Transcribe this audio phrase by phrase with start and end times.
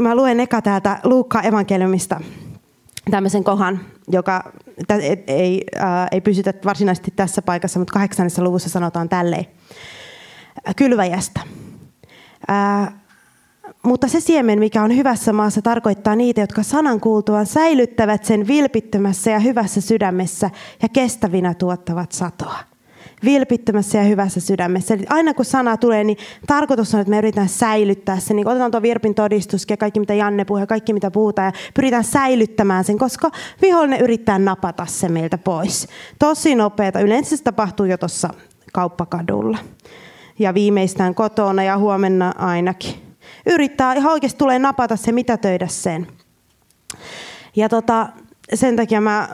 [0.00, 2.20] mä luen eka täältä Luukka evankeliumista
[3.10, 4.52] tämmöisen kohan, joka
[5.26, 9.46] ei, äh, ei pysytä varsinaisesti tässä paikassa, mutta kahdeksannessa luvussa sanotaan tälleen.
[10.76, 11.40] Kylväjästä.
[12.50, 12.94] Äh,
[13.82, 19.30] mutta se siemen, mikä on hyvässä maassa, tarkoittaa niitä, jotka sanan kuultuaan säilyttävät sen vilpittömässä
[19.30, 20.50] ja hyvässä sydämessä
[20.82, 22.58] ja kestävinä tuottavat satoa
[23.24, 24.94] vilpittömässä ja hyvässä sydämessä.
[24.94, 28.36] Eli aina kun sana tulee, niin tarkoitus on, että me yritetään säilyttää sen.
[28.36, 31.52] Niin otetaan tuo virpin todistus ja kaikki mitä Janne puhuu ja kaikki mitä puhutaan ja
[31.74, 33.30] pyritään säilyttämään sen, koska
[33.62, 35.88] vihollinen yrittää napata se meiltä pois.
[36.18, 37.00] Tosi nopeata.
[37.00, 38.28] Yleensä se tapahtuu jo tuossa
[38.72, 39.58] kauppakadulla.
[40.38, 42.94] Ja viimeistään kotona ja huomenna ainakin.
[43.46, 46.06] Yrittää ihan oikeasti tulee napata se, mitä töidä sen.
[47.56, 48.08] Ja tota,
[48.54, 49.28] sen takia mä,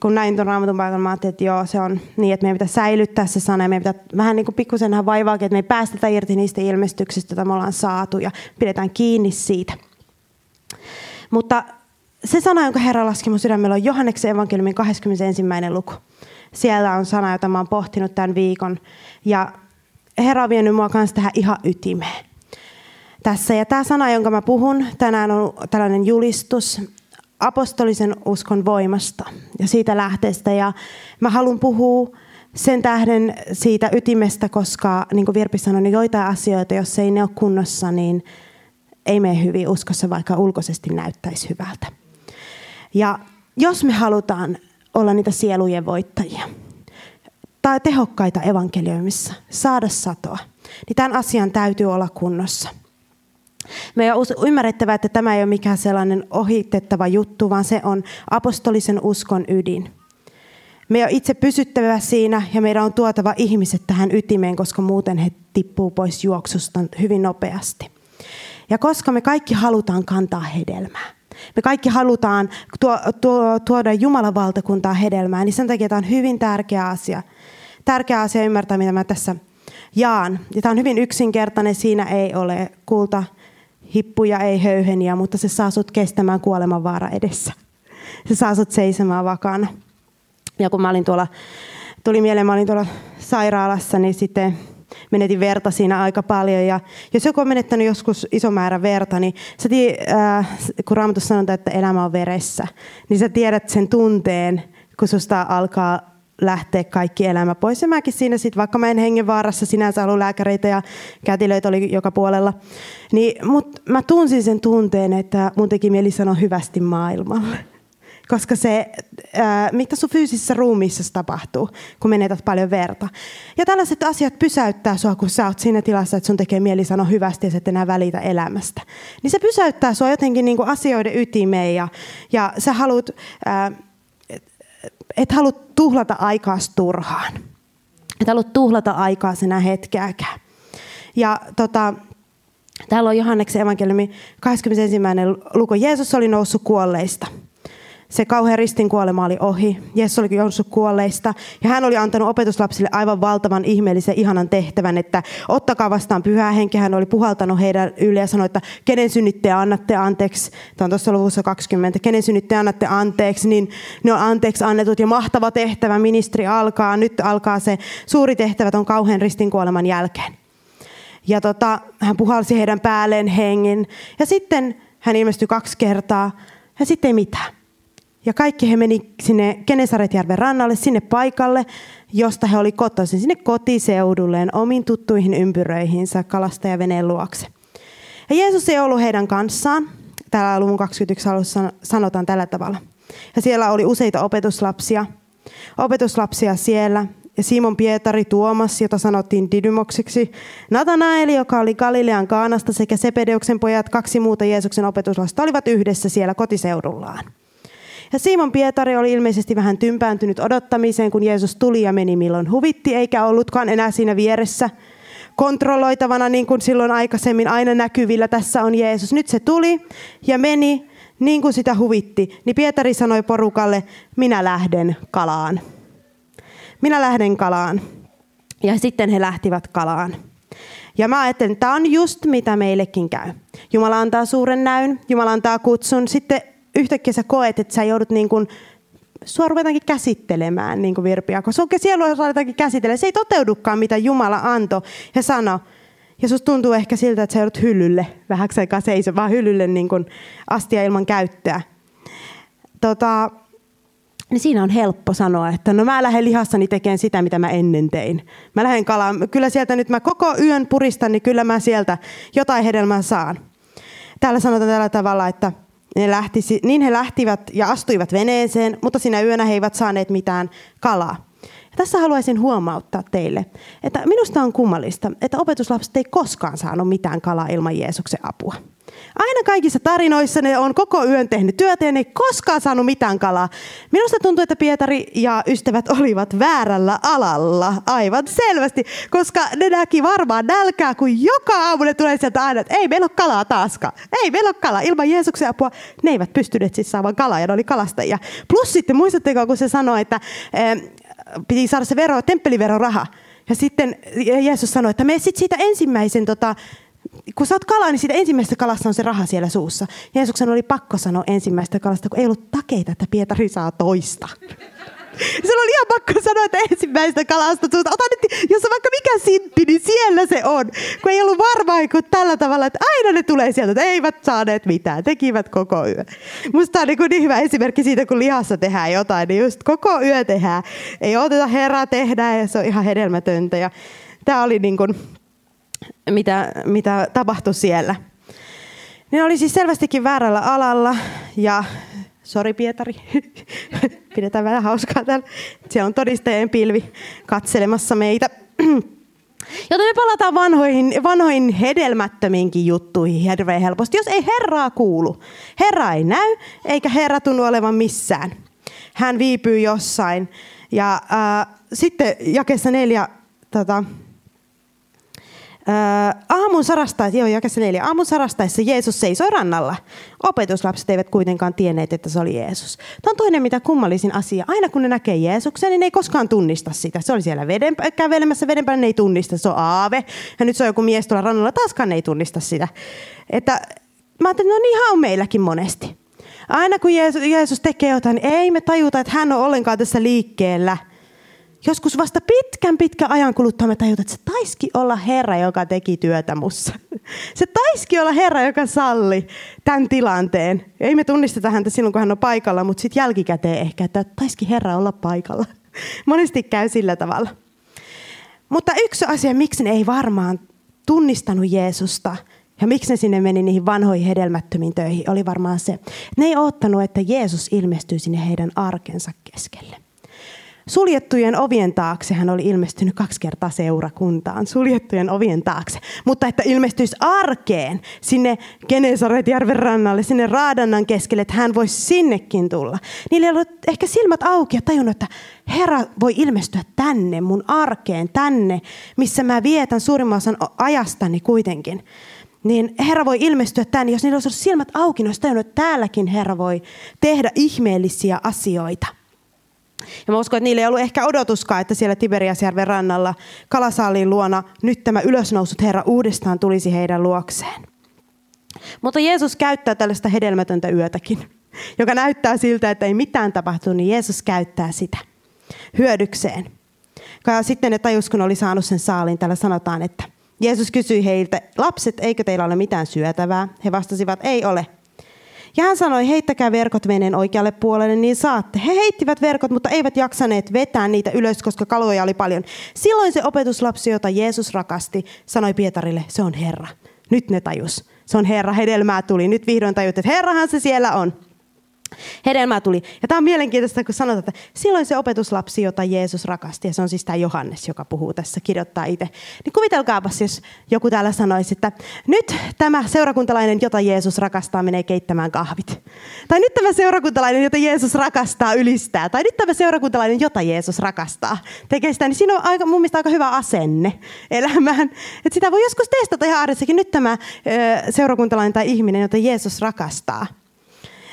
[0.00, 2.66] kun näin tuon raamatun paikan, mä ajattelin, että joo, se on niin, että meidän pitää
[2.66, 6.08] säilyttää se sana ja meidän pitää vähän niin kuin pikkusen vaivaakin, että me ei päästetä
[6.08, 9.74] irti niistä ilmestyksistä, joita me ollaan saatu ja pidetään kiinni siitä.
[11.30, 11.64] Mutta
[12.24, 15.42] se sana, jonka Herra laski mun sydämellä on Johanneksen evankeliumin 21.
[15.70, 15.92] luku.
[16.54, 18.78] Siellä on sana, jota mä oon pohtinut tämän viikon.
[19.24, 19.52] Ja
[20.18, 22.24] Herra on vienyt mua kanssa tähän ihan ytimeen.
[23.22, 23.54] Tässä.
[23.54, 26.80] Ja tämä sana, jonka mä puhun tänään on tällainen julistus,
[27.40, 29.24] apostolisen uskon voimasta
[29.58, 30.52] ja siitä lähteestä.
[30.52, 30.72] Ja
[31.20, 32.16] mä haluan puhua
[32.54, 37.22] sen tähden siitä ytimestä, koska niin kuin Virpi sanoi, niin joitain asioita, jos ei ne
[37.22, 38.24] ole kunnossa, niin
[39.06, 41.86] ei mene hyvin uskossa, vaikka ulkoisesti näyttäisi hyvältä.
[42.94, 43.18] Ja
[43.56, 44.58] jos me halutaan
[44.94, 46.48] olla niitä sielujen voittajia
[47.62, 50.38] tai tehokkaita evankeliumissa, saada satoa,
[50.88, 52.68] niin tämän asian täytyy olla kunnossa–
[53.94, 59.00] meidän on ymmärrettävä, että tämä ei ole mikään sellainen ohitettava juttu, vaan se on apostolisen
[59.02, 59.90] uskon ydin.
[60.88, 65.30] Me on itse pysyttävä siinä ja meidän on tuotava ihmiset tähän ytimeen, koska muuten he
[65.52, 67.90] tippuu pois juoksusta hyvin nopeasti.
[68.70, 71.16] Ja koska me kaikki halutaan kantaa hedelmää,
[71.56, 72.48] me kaikki halutaan
[72.80, 77.22] tuo, tuo, tuoda Jumalan valtakuntaa hedelmää, niin sen takia tämä on hyvin tärkeä asia.
[77.84, 79.36] Tärkeä asia ymmärtää, mitä mä tässä
[79.96, 80.40] jaan.
[80.54, 83.24] Ja tämä on hyvin yksinkertainen, siinä ei ole kulta
[83.94, 87.52] hippuja, ei höyheniä, mutta se saa sut kestämään kuolemanvaara edessä.
[88.26, 89.66] Se saa sut seisomaan vakana.
[90.58, 91.26] Ja kun mä olin tuolla,
[92.04, 92.86] tuli mieleen, mä olin tuolla
[93.18, 94.58] sairaalassa, niin sitten
[95.10, 96.66] menetin verta siinä aika paljon.
[96.66, 96.80] Ja
[97.14, 100.48] jos joku on menettänyt joskus iso määrä verta, niin sä tii, äh,
[100.88, 102.66] kun Raamatus sanotaan, että elämä on veressä,
[103.08, 104.62] niin sä tiedät sen tunteen,
[104.98, 107.82] kun susta alkaa lähteä kaikki elämä pois.
[107.82, 110.82] Ja mäkin siinä sitten, vaikka mä en hengenvaarassa sinänsä ollut lääkäreitä ja
[111.24, 112.52] kätilöitä oli joka puolella,
[113.12, 117.58] niin mut mä tunsin sen tunteen, että mun teki mieli sanoa hyvästi maailmalle.
[118.28, 118.86] Koska se,
[119.34, 121.68] ää, mitä sun fyysisessä ruumiissa tapahtuu,
[122.00, 123.08] kun menetät paljon verta.
[123.56, 127.06] Ja tällaiset asiat pysäyttää sua, kun sä oot siinä tilassa, että sun tekee mieli sanoa
[127.06, 128.82] hyvästi ja sä et enää välitä elämästä.
[129.22, 131.88] Niin se pysäyttää sua jotenkin niin kuin asioiden ytimeen ja,
[132.32, 133.10] ja sä haluat...
[133.44, 133.72] Ää,
[135.16, 137.32] et halua tuhlata aikaa turhaan.
[138.20, 140.40] Et halua tuhlata aikaa senä hetkeäkään.
[141.16, 141.94] Ja tota,
[142.88, 144.10] täällä on Johanneksen evankeliumi
[144.40, 144.96] 21.
[145.54, 145.74] luku.
[145.74, 147.26] Jeesus oli noussut kuolleista–
[148.08, 149.78] se kauhean ristin kuolema oli ohi.
[149.94, 151.34] Jeesus oli noussut kuolleista
[151.64, 156.80] ja hän oli antanut opetuslapsille aivan valtavan ihmeellisen ihanan tehtävän, että ottakaa vastaan pyhää henkeä.
[156.80, 160.50] Hän oli puhaltanut heidän yli ja sanoi, että kenen synnitte annatte anteeksi.
[160.76, 161.98] Tämä on tuossa luvussa 20.
[161.98, 163.70] Kenen synnitte annatte anteeksi, niin
[164.04, 165.98] ne on anteeksi annetut ja mahtava tehtävä.
[165.98, 170.32] Ministeri alkaa, nyt alkaa se suuri tehtävä on kauhean ristin kuoleman jälkeen.
[171.26, 173.86] Ja tota, hän puhalsi heidän päälleen hengen
[174.18, 176.30] ja sitten hän ilmestyi kaksi kertaa
[176.78, 177.55] ja sitten ei mitään.
[178.26, 181.66] Ja kaikki he meni sinne Kenesaretjärven rannalle, sinne paikalle,
[182.12, 187.46] josta he oli kotoisin, sinne kotiseudulleen, omiin tuttuihin ympyröihinsä kalastajaveneen luokse.
[188.30, 189.88] Ja Jeesus ei ollut heidän kanssaan.
[190.30, 192.78] Täällä luvun 21 alussa sanotaan tällä tavalla.
[193.36, 195.06] Ja siellä oli useita opetuslapsia.
[195.78, 197.06] Opetuslapsia siellä.
[197.36, 200.32] Ja Simon Pietari, Tuomas, jota sanottiin Didymokseksi,
[200.70, 206.34] Natanaeli, joka oli Galilean Kaanasta, sekä Sepedeuksen pojat, kaksi muuta Jeesuksen opetuslasta, olivat yhdessä siellä
[206.34, 207.24] kotiseudullaan.
[208.16, 212.94] Ja Simon Pietari oli ilmeisesti vähän tympääntynyt odottamiseen, kun Jeesus tuli ja meni milloin huvitti,
[212.94, 214.70] eikä ollutkaan enää siinä vieressä
[215.34, 218.28] kontrolloitavana niin kuin silloin aikaisemmin aina näkyvillä.
[218.28, 219.12] Tässä on Jeesus.
[219.12, 219.80] Nyt se tuli
[220.26, 222.40] ja meni niin kuin sitä huvitti.
[222.44, 223.84] Niin Pietari sanoi porukalle,
[224.16, 225.60] minä lähden kalaan.
[226.80, 227.80] Minä lähden kalaan.
[228.62, 230.16] Ja sitten he lähtivät kalaan.
[230.98, 233.32] Ja mä ajattelin, että tämä on just mitä meillekin käy.
[233.72, 236.08] Jumala antaa suuren näyn, Jumala antaa kutsun.
[236.08, 238.48] Sitten yhtäkkiä sä koet, että sä joudut niin kuin,
[239.24, 242.98] sua ruvetaankin käsittelemään, niin kuin Virpi koska sielua ruvetaankin käsittelemään.
[242.98, 244.80] Se ei toteudukaan, mitä Jumala antoi
[245.14, 245.58] ja sanoi.
[246.22, 250.06] Ja susta tuntuu ehkä siltä, että sä joudut hyllylle vähäksi aikaa seisomaan hyllylle niin kuin
[250.50, 251.60] astia ilman käyttöä.
[252.80, 253.30] Tota,
[254.30, 257.90] niin siinä on helppo sanoa, että no mä lähden lihassani tekemään sitä, mitä mä ennen
[257.90, 258.26] tein.
[258.54, 261.98] Mä lähden kalaan, kyllä sieltä nyt mä koko yön puristan, niin kyllä mä sieltä
[262.34, 263.38] jotain hedelmää saan.
[264.20, 265.52] Täällä sanotaan tällä tavalla, että
[265.96, 270.50] ne lähti, niin he lähtivät ja astuivat veneeseen, mutta siinä yönä he eivät saaneet mitään
[270.80, 271.26] kalaa.
[271.42, 273.46] Ja tässä haluaisin huomauttaa teille,
[273.82, 278.54] että minusta on kummallista, että opetuslapset ei koskaan saanut mitään kalaa ilman Jeesuksen apua.
[279.18, 283.18] Aina kaikissa tarinoissa ne on koko yön tehnyt työtä ja ne ei koskaan saanut mitään
[283.18, 283.48] kalaa.
[283.90, 290.46] Minusta tuntuu, että Pietari ja ystävät olivat väärällä alalla aivan selvästi, koska ne näki varmaan
[290.46, 293.92] nälkää, kun joka aamu ne tulee sieltä aina, että ei meillä ole kalaa taaskaan.
[294.22, 294.80] Ei meillä ole kalaa.
[294.80, 295.70] Ilman Jeesuksen apua
[296.02, 298.18] ne eivät pystyneet siis saamaan kalaa ja ne oli kalastajia.
[298.48, 300.20] Plus sitten muistatteko, kun se sanoi, että
[300.54, 300.90] eh,
[301.48, 303.06] piti saada se vero, temppeliveroraha.
[303.48, 303.96] Ja sitten
[304.42, 306.54] Jeesus sanoi, että me sitten siitä ensimmäisen tota,
[307.34, 309.86] kun saat kalaa, niin siitä ensimmäisestä kalasta on se raha siellä suussa.
[310.14, 314.28] Jeesuksen oli pakko sanoa ensimmäistä kalasta, kun ei ollut takeita, että Pietari saa toista.
[315.46, 317.90] Se oli ihan pakko sanoa, että ensimmäistä kalasta suusta.
[317.90, 320.64] Ota nyt, jos on vaikka mikä sintti, niin siellä se on.
[321.02, 324.66] Kun ei ollut varmaa kun tällä tavalla, että aina ne tulee sieltä, että eivät saaneet
[324.66, 326.04] mitään, tekivät koko yö.
[326.52, 330.24] Musta on niin, niin hyvä esimerkki siitä, kun lihassa tehdään jotain, niin just koko yö
[330.24, 330.62] tehdään.
[331.00, 333.56] Ei oteta herraa tehdä ja se on ihan hedelmätöntä.
[333.56, 333.70] Ja
[334.24, 334.94] tämä oli niin kuin,
[336.10, 337.94] mitä, mitä tapahtui siellä.
[339.10, 340.96] Ne oli siis selvästikin väärällä alalla
[341.36, 341.64] ja
[342.22, 342.94] Sori Pietari,
[344.14, 345.26] pidetään vähän hauskaa täällä.
[345.70, 346.84] Siellä on todistajien pilvi
[347.26, 348.30] katselemassa meitä.
[349.70, 353.96] Joten me palataan vanhoihin, vanhoihin hedelmättömiinkin juttuihin hirveän helposti.
[353.96, 355.20] Jos ei Herraa kuulu,
[355.60, 358.32] Herra ei näy, eikä Herra tunnu olevan missään.
[358.94, 360.28] Hän viipyy jossain.
[360.72, 363.08] Ja äh, sitten jakessa neljä,
[363.50, 363.84] tota,
[366.28, 367.84] aamun sarastaessa, joo, jakessa neljä.
[367.84, 369.76] Aamun sarastaessa Jeesus seisoi rannalla.
[370.22, 372.76] Opetuslapset eivät kuitenkaan tienneet, että se oli Jeesus.
[372.76, 374.44] Tämä on toinen mitä kummallisin asia.
[374.48, 377.00] Aina kun ne näkee Jeesuksen, niin ne ei koskaan tunnista sitä.
[377.00, 379.38] Se oli siellä veden, kävelemässä veden päällä, ne ei tunnista.
[379.38, 380.04] Se on aave.
[380.38, 382.68] Ja nyt se on joku mies tuolla rannalla, taaskaan ne ei tunnista sitä.
[383.30, 383.52] Että,
[384.20, 385.96] mä ajattelin, no niin on meilläkin monesti.
[386.48, 390.02] Aina kun Jeesus, Jeesus tekee jotain, niin ei me tajuta, että hän on ollenkaan tässä
[390.02, 390.76] liikkeellä–
[391.66, 395.96] joskus vasta pitkän pitkän ajan kuluttua me tajutaan, että se taiski olla Herra, joka teki
[395.96, 396.72] työtä mussa.
[397.34, 399.26] Se taiski olla Herra, joka salli
[399.64, 400.64] tämän tilanteen.
[400.80, 404.50] Ei me tunnisteta häntä silloin, kun hän on paikalla, mutta sitten jälkikäteen ehkä, että taiski
[404.50, 405.44] Herra olla paikalla.
[406.06, 407.30] Monesti käy sillä tavalla.
[408.48, 410.40] Mutta yksi asia, miksi ne ei varmaan
[410.86, 412.16] tunnistanut Jeesusta
[412.60, 416.36] ja miksi ne sinne meni niihin vanhoihin hedelmättömiin töihin, oli varmaan se, että ne ei
[416.36, 419.85] ottanut, että Jeesus ilmestyy sinne heidän arkensa keskelle.
[420.70, 425.78] Suljettujen ovien taakse hän oli ilmestynyt kaksi kertaa seurakuntaan, suljettujen ovien taakse.
[426.04, 432.78] Mutta että ilmestyisi arkeen sinne Genesaretjärven rannalle, sinne Raadannan keskelle, että hän voisi sinnekin tulla.
[433.10, 435.06] Niillä ei ollut ehkä silmät auki ja tajunnut, että
[435.48, 438.60] Herra voi ilmestyä tänne, mun arkeen, tänne,
[438.96, 441.84] missä mä vietän suurimman osan ajastani kuitenkin
[442.44, 443.92] niin Herra voi ilmestyä tänne.
[443.92, 446.62] Jos niillä olisi ollut silmät auki, niin olisi tajunnut, että täälläkin Herra voi
[447.00, 448.86] tehdä ihmeellisiä asioita.
[450.06, 453.14] Ja mä uskon, että niillä ei ollut ehkä odotuskaan, että siellä Tiberiasjärven rannalla
[453.48, 457.62] kalasaaliin luona nyt tämä ylösnousut Herra uudestaan tulisi heidän luokseen.
[458.82, 461.18] Mutta Jeesus käyttää tällaista hedelmätöntä yötäkin,
[461.78, 464.98] joka näyttää siltä, että ei mitään tapahtu, niin Jeesus käyttää sitä
[465.78, 466.50] hyödykseen.
[467.26, 470.04] Ja sitten ne tajus, kun oli saanut sen saalin, täällä sanotaan, että
[470.40, 473.48] Jeesus kysyi heiltä, lapset, eikö teillä ole mitään syötävää?
[473.64, 474.66] He vastasivat, ei ole.
[475.56, 478.60] Ja hän sanoi, heittäkää verkot veneen oikealle puolelle, niin saatte.
[478.66, 482.44] He heittivät verkot, mutta eivät jaksaneet vetää niitä ylös, koska kaloja oli paljon.
[482.74, 486.68] Silloin se opetuslapsi, jota Jeesus rakasti, sanoi Pietarille, se on Herra.
[487.10, 487.84] Nyt ne tajus.
[488.06, 489.28] Se on Herra, hedelmää tuli.
[489.28, 491.12] Nyt vihdoin tajut, että Herrahan se siellä on.
[492.26, 492.82] Hedelmää tuli.
[493.02, 496.82] Ja tämä on mielenkiintoista, kun sanotaan, että silloin se opetuslapsi, jota Jeesus rakasti, ja se
[496.82, 499.08] on siis tämä Johannes, joka puhuu tässä, kirjoittaa itse.
[499.44, 501.72] Niin kuvitelkaapas, jos joku täällä sanoisi, että
[502.06, 505.82] nyt tämä seurakuntalainen, jota Jeesus rakastaa, menee keittämään kahvit.
[506.28, 509.08] Tai nyt tämä seurakuntalainen, jota Jeesus rakastaa, ylistää.
[509.08, 511.38] Tai nyt tämä seurakuntalainen, jota Jeesus rakastaa,
[511.68, 512.08] tekee sitä.
[512.08, 513.98] Niin siinä on aika, mun mielestä aika hyvä asenne
[514.30, 514.90] elämään.
[515.24, 516.76] Että sitä voi joskus testata ihan arjessakin.
[516.76, 517.18] Nyt tämä
[517.90, 520.26] seurakuntalainen tai ihminen, jota Jeesus rakastaa,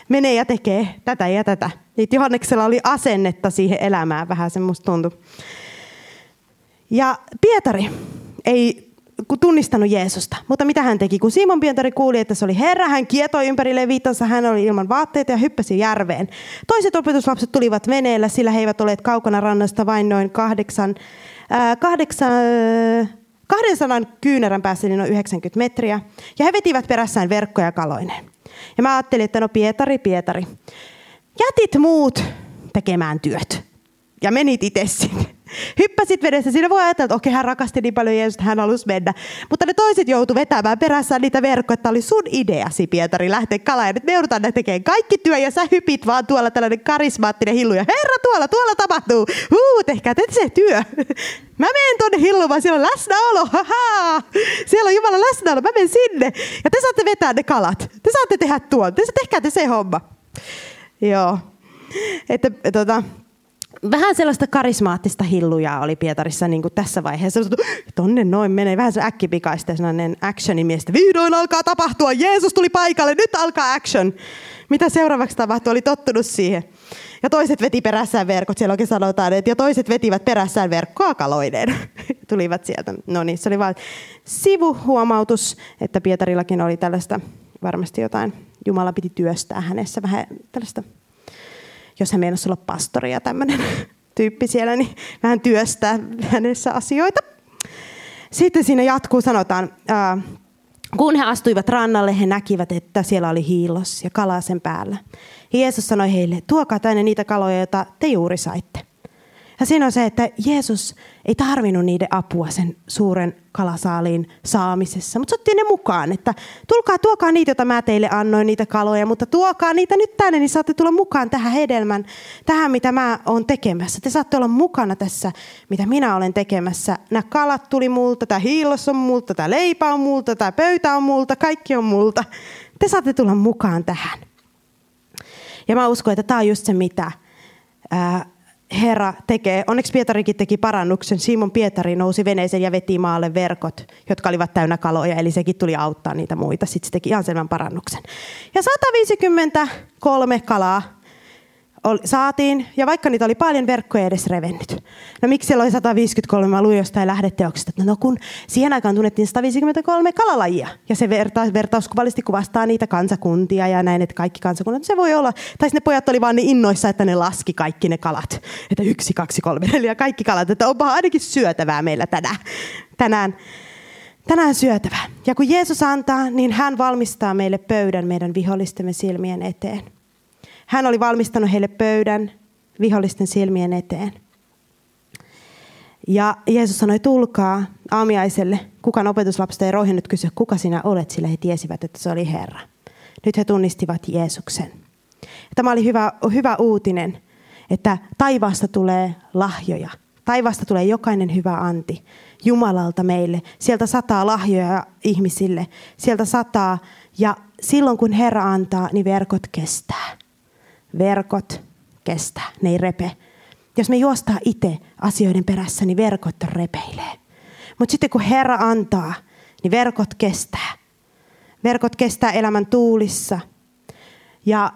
[0.09, 1.69] menee ja tekee tätä ja tätä.
[1.97, 5.11] Niin Johanneksella oli asennetta siihen elämään vähän, se musta tuntui.
[6.89, 7.89] Ja Pietari
[8.45, 8.93] ei
[9.39, 10.37] tunnistanut Jeesusta.
[10.47, 11.19] Mutta mitä hän teki?
[11.19, 14.89] Kun Simon Pietari kuuli, että se oli Herra, hän kietoi ympäri leviittansa, hän oli ilman
[14.89, 16.29] vaatteita ja hyppäsi järveen.
[16.67, 20.95] Toiset opetuslapset tulivat veneellä, sillä he eivät olleet kaukana rannasta vain noin kahdeksan,
[21.51, 22.31] äh, kahdeksan,
[23.47, 25.99] 200 kyynärän päässä niin noin 90 metriä.
[26.39, 28.25] Ja he vetivät perässään verkkoja kaloineen.
[28.77, 30.47] Ja mä ajattelin, että no Pietari, Pietari,
[31.39, 32.23] jätit muut
[32.73, 33.63] tekemään työt.
[34.21, 35.32] Ja menit itse sinne.
[35.79, 36.51] Hyppäsit vedessä.
[36.51, 39.13] Siinä voi ajatella, että okei, hän rakasti niin paljon Jeesusta, hän halusi mennä.
[39.49, 43.87] Mutta ne toiset joutu vetämään perässään niitä verkkoja, että oli sun ideasi, Pietari, lähteä kalaan.
[43.87, 47.73] Ja nyt me joudutaan tekemään kaikki työ ja sä hypit vaan tuolla tällainen karismaattinen hillu.
[47.73, 49.25] Ja herra, tuolla, tuolla tapahtuu.
[49.51, 50.77] Huu, tehkää te se työ.
[51.57, 53.45] Mä menen tuonne hillumaan, siellä on läsnäolo.
[53.45, 54.21] Haha.
[54.65, 56.25] Siellä on Jumala läsnäolo, mä menen sinne.
[56.63, 57.79] Ja te saatte vetää ne kalat.
[58.03, 58.93] Te saatte tehdä tuon.
[58.93, 60.01] Te tehkää te se homma.
[61.01, 61.37] Joo.
[62.29, 63.03] Että, tota,
[63.91, 67.39] vähän sellaista karismaattista hillujaa oli Pietarissa niin kuin tässä vaiheessa.
[67.95, 70.93] Tonne noin menee vähän se äkkipikaista sellainen actionimiestä.
[70.93, 74.13] Vihdoin alkaa tapahtua, Jeesus tuli paikalle, nyt alkaa action.
[74.69, 76.63] Mitä seuraavaksi tapahtui, oli tottunut siihen.
[77.23, 81.75] Ja toiset veti perässään verkot, siellä oikein sanotaan, että ja toiset vetivät perässään verkkoa kaloineen.
[82.29, 82.93] Tulivat sieltä.
[83.07, 83.75] No niin, se oli vain
[84.25, 87.19] sivuhuomautus, että Pietarillakin oli tällaista
[87.63, 88.33] varmasti jotain,
[88.65, 90.83] Jumala piti työstää hänessä vähän tällaista
[91.99, 93.59] jos hän meinasi olla pastori ja tämmöinen
[94.15, 97.19] tyyppi siellä, niin vähän työstää hänessä asioita.
[98.31, 100.17] Sitten siinä jatkuu, sanotaan, ää,
[100.97, 104.97] kun he astuivat rannalle, he näkivät, että siellä oli hiilos ja kala sen päällä.
[105.53, 108.92] Jeesus sanoi heille, tuokaa tänne niitä kaloja, joita te juuri saitte.
[109.59, 110.95] Ja siinä on se, että Jeesus
[111.25, 116.33] ei tarvinnut niiden apua sen suuren kalasaaliin saamisessa, mutta se otti ne mukaan, että
[116.67, 120.49] tulkaa, tuokaa niitä, joita mä teille annoin, niitä kaloja, mutta tuokaa niitä nyt tänne, niin
[120.49, 122.05] saatte tulla mukaan tähän hedelmän,
[122.45, 123.99] tähän mitä mä oon tekemässä.
[124.01, 125.31] Te saatte olla mukana tässä,
[125.69, 126.97] mitä minä olen tekemässä.
[127.09, 131.03] Nämä kalat tuli multa, tämä hiilos on multa, tämä leipä on multa, tämä pöytä on
[131.03, 132.23] multa, kaikki on multa.
[132.79, 134.19] Te saatte tulla mukaan tähän.
[135.67, 137.11] Ja mä uskon, että tämä on just se, mitä
[137.91, 138.32] ää,
[138.81, 139.63] Herra tekee.
[139.67, 141.19] Onneksi Pietarikin teki parannuksen.
[141.19, 145.15] Simon Pietari nousi veneeseen ja veti maalle verkot, jotka olivat täynnä kaloja.
[145.15, 146.65] Eli sekin tuli auttaa niitä muita.
[146.65, 148.03] Sitten se teki ihan selvän parannuksen.
[148.55, 150.81] Ja 153 kalaa
[152.05, 154.83] saatiin, ja vaikka niitä oli paljon, verkkoja edes revennyt.
[155.21, 156.47] No miksi siellä oli 153?
[156.47, 161.53] Mä luin jostain lähdeteoksesta, että no kun siihen aikaan tunnettiin 153 kalalajia, ja se vertaus,
[161.53, 166.09] vertauskuvallisesti kuvastaa niitä kansakuntia ja näin, että kaikki kansakunnat, se voi olla, tai ne pojat
[166.09, 169.95] oli vaan niin innoissa, että ne laski kaikki ne kalat, että yksi, kaksi, kolme, neljä,
[169.95, 172.37] kaikki kalat, että onpa ainakin syötävää meillä tänään.
[172.97, 173.35] tänään
[174.27, 175.05] tänään syötävää.
[175.25, 179.92] Ja kun Jeesus antaa, niin hän valmistaa meille pöydän meidän vihollistemme silmien eteen.
[180.67, 182.31] Hän oli valmistanut heille pöydän
[182.79, 184.13] vihollisten silmien eteen.
[186.07, 188.59] Ja Jeesus sanoi, tulkaa aamiaiselle.
[188.81, 192.59] Kukaan opetuslapsista ei rohjennut kysyä, kuka sinä olet, sillä he tiesivät, että se oli Herra.
[193.25, 194.71] Nyt he tunnistivat Jeesuksen.
[195.55, 197.17] Tämä oli hyvä, hyvä uutinen,
[197.69, 199.89] että taivaasta tulee lahjoja.
[200.25, 202.05] Taivaasta tulee jokainen hyvä anti
[202.45, 203.41] Jumalalta meille.
[203.59, 205.67] Sieltä sataa lahjoja ihmisille.
[205.97, 206.77] Sieltä sataa
[207.17, 210.22] ja silloin kun Herra antaa, niin verkot kestää
[210.97, 211.61] verkot
[212.03, 213.11] kestää, ne ei repe.
[213.77, 217.11] Jos me juostaa itse asioiden perässä, niin verkot repeilee.
[217.79, 219.13] Mutta sitten kun Herra antaa,
[219.63, 220.73] niin verkot kestää.
[221.63, 223.39] Verkot kestää elämän tuulissa.
[224.45, 224.71] Ja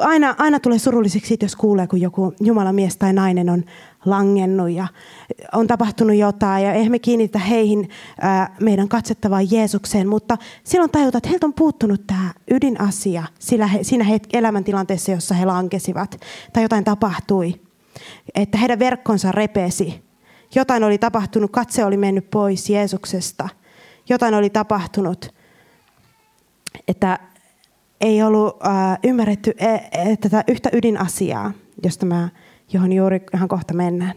[0.00, 3.64] aina, aina tulee surulliseksi, jos kuulee, kun joku Jumalan mies tai nainen on
[4.04, 4.86] langennut ja
[5.52, 7.88] on tapahtunut jotain ja eihän me kiinnitä heihin
[8.20, 13.84] ää, meidän katsettavaan Jeesukseen, mutta silloin tajuta, että heiltä on puuttunut tämä ydinasia sillä he,
[13.84, 16.20] siinä he, elämäntilanteessa, jossa he lankesivat
[16.52, 17.60] tai jotain tapahtui.
[18.34, 20.02] Että heidän verkkonsa repesi.
[20.54, 23.48] Jotain oli tapahtunut, katse oli mennyt pois Jeesuksesta.
[24.08, 25.34] Jotain oli tapahtunut,
[26.88, 27.18] että
[28.00, 31.52] ei ollut äh, ymmärretty e, tätä yhtä ydinasiaa,
[31.84, 32.28] josta mä,
[32.72, 34.14] johon juuri ihan kohta mennään.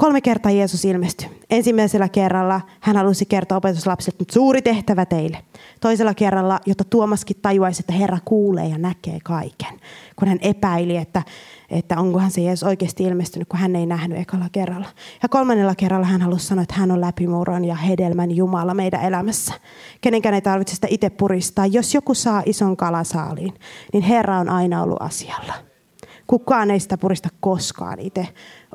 [0.00, 1.28] Kolme kertaa Jeesus ilmestyi.
[1.50, 5.38] Ensimmäisellä kerralla hän halusi kertoa opetuslapsille, että suuri tehtävä teille.
[5.80, 9.80] Toisella kerralla, jotta Tuomaskin tajuaisi, että Herra kuulee ja näkee kaiken.
[10.16, 11.22] Kun hän epäili, että,
[11.70, 14.88] että onkohan se Jeesus oikeasti ilmestynyt, kun hän ei nähnyt ekalla kerralla.
[15.22, 19.54] Ja kolmannella kerralla hän halusi sanoa, että hän on läpimurron ja hedelmän Jumala meidän elämässä.
[20.00, 21.66] Kenenkään ei tarvitse sitä itse puristaa.
[21.66, 23.54] Jos joku saa ison kalasaaliin,
[23.92, 25.67] niin Herra on aina ollut asialla.
[26.28, 28.28] Kukaan ei sitä purista koskaan itse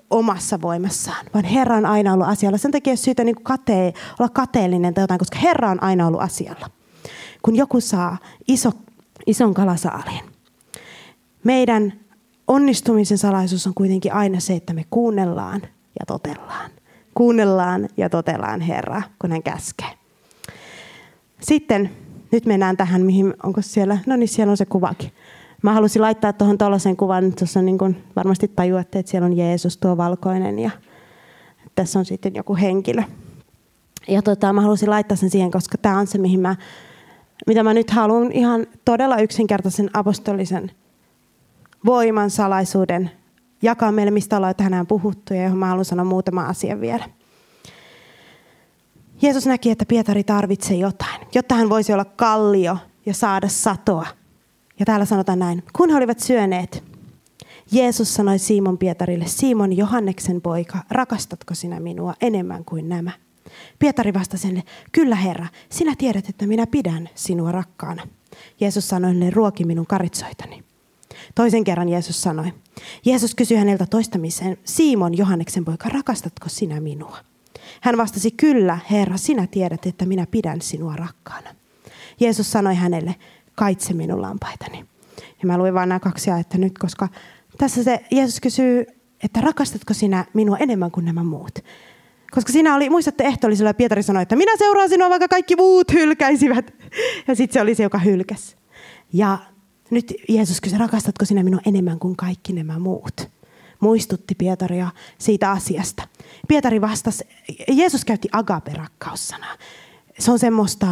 [0.10, 2.58] omassa voimassaan, vaan Herra on aina ollut asialla.
[2.58, 6.70] Sen takia syytä niin kate, olla kateellinen tai jotain, koska Herra on aina ollut asialla.
[7.42, 8.18] Kun joku saa
[8.48, 8.72] iso,
[9.28, 10.24] ison kalasaaliin,
[11.44, 11.94] meidän
[12.48, 15.62] onnistumisen salaisuus on kuitenkin aina se, että me kuunnellaan
[16.00, 16.72] ja totellaan.
[17.14, 19.90] Kuunnellaan ja totellaan Herra, kun hän käskee.
[21.42, 21.92] Sitten
[22.32, 25.12] nyt mennään tähän, mihin, onko siellä, no niin siellä on se kuvakin.
[25.64, 29.78] Mä halusin laittaa tuohon tuollaisen kuvan, tuossa niin kuin varmasti tajuatte, että siellä on Jeesus
[29.78, 30.72] tuo valkoinen ja
[31.76, 33.04] tässä on sitten joku henkilö.
[34.08, 36.56] Ja tota, mä halusin laittaa sen siihen, koska tämä on se, mihin mä,
[37.48, 40.72] mitä mä nyt haluan ihan todella yksinkertaisen apostolisen
[41.86, 43.12] voiman salaisuuden
[43.62, 47.10] jakaa meille, mistä ollaan tänään puhuttu ja johon mä haluan sanoa muutama asia vielä.
[49.22, 54.08] Jeesus näki, että Pietari tarvitsee jotain, jotta hän voisi olla kallio ja saada satoa.
[54.84, 56.84] Ja täällä sanotaan näin, kun he olivat syöneet,
[57.72, 63.12] Jeesus sanoi Simon Pietarille, Simon Johanneksen poika, rakastatko sinä minua enemmän kuin nämä?
[63.80, 68.08] Pietari vastasi hänelle, kyllä Herra, sinä tiedät, että minä pidän sinua rakkaana.
[68.60, 70.64] Jeesus sanoi hänelle, ruoki minun karitsoitani.
[71.36, 72.54] Toisen kerran Jeesus sanoi.
[73.06, 77.18] Jeesus kysyi häneltä toistamiseen, Simon Johanneksen poika, rakastatko sinä minua?
[77.82, 81.50] Hän vastasi, kyllä Herra, sinä tiedät, että minä pidän sinua rakkaana.
[82.20, 83.16] Jeesus sanoi hänelle,
[83.56, 84.86] kaitse minun lampaitani.
[85.18, 87.10] Ja mä luin vain nämä kaksi että nyt, koska
[87.58, 88.86] tässä se Jeesus kysyy,
[89.24, 91.60] että rakastatko sinä minua enemmän kuin nämä muut?
[92.32, 95.94] Koska sinä oli, muistatte ehtoollisella ja Pietari sanoi, että minä seuraan sinua, vaikka kaikki muut
[95.94, 96.74] hylkäisivät.
[97.28, 98.56] Ja sitten se oli se, joka hylkäsi.
[99.14, 99.38] Ja
[99.90, 103.30] nyt Jeesus kysyi, rakastatko sinä minua enemmän kuin kaikki nämä muut?
[103.80, 106.08] Muistutti Pietaria siitä asiasta.
[106.48, 107.24] Pietari vastasi,
[107.68, 109.58] Jeesus käytti agape-rakkaussanaa.
[110.20, 110.88] Se on semmoista,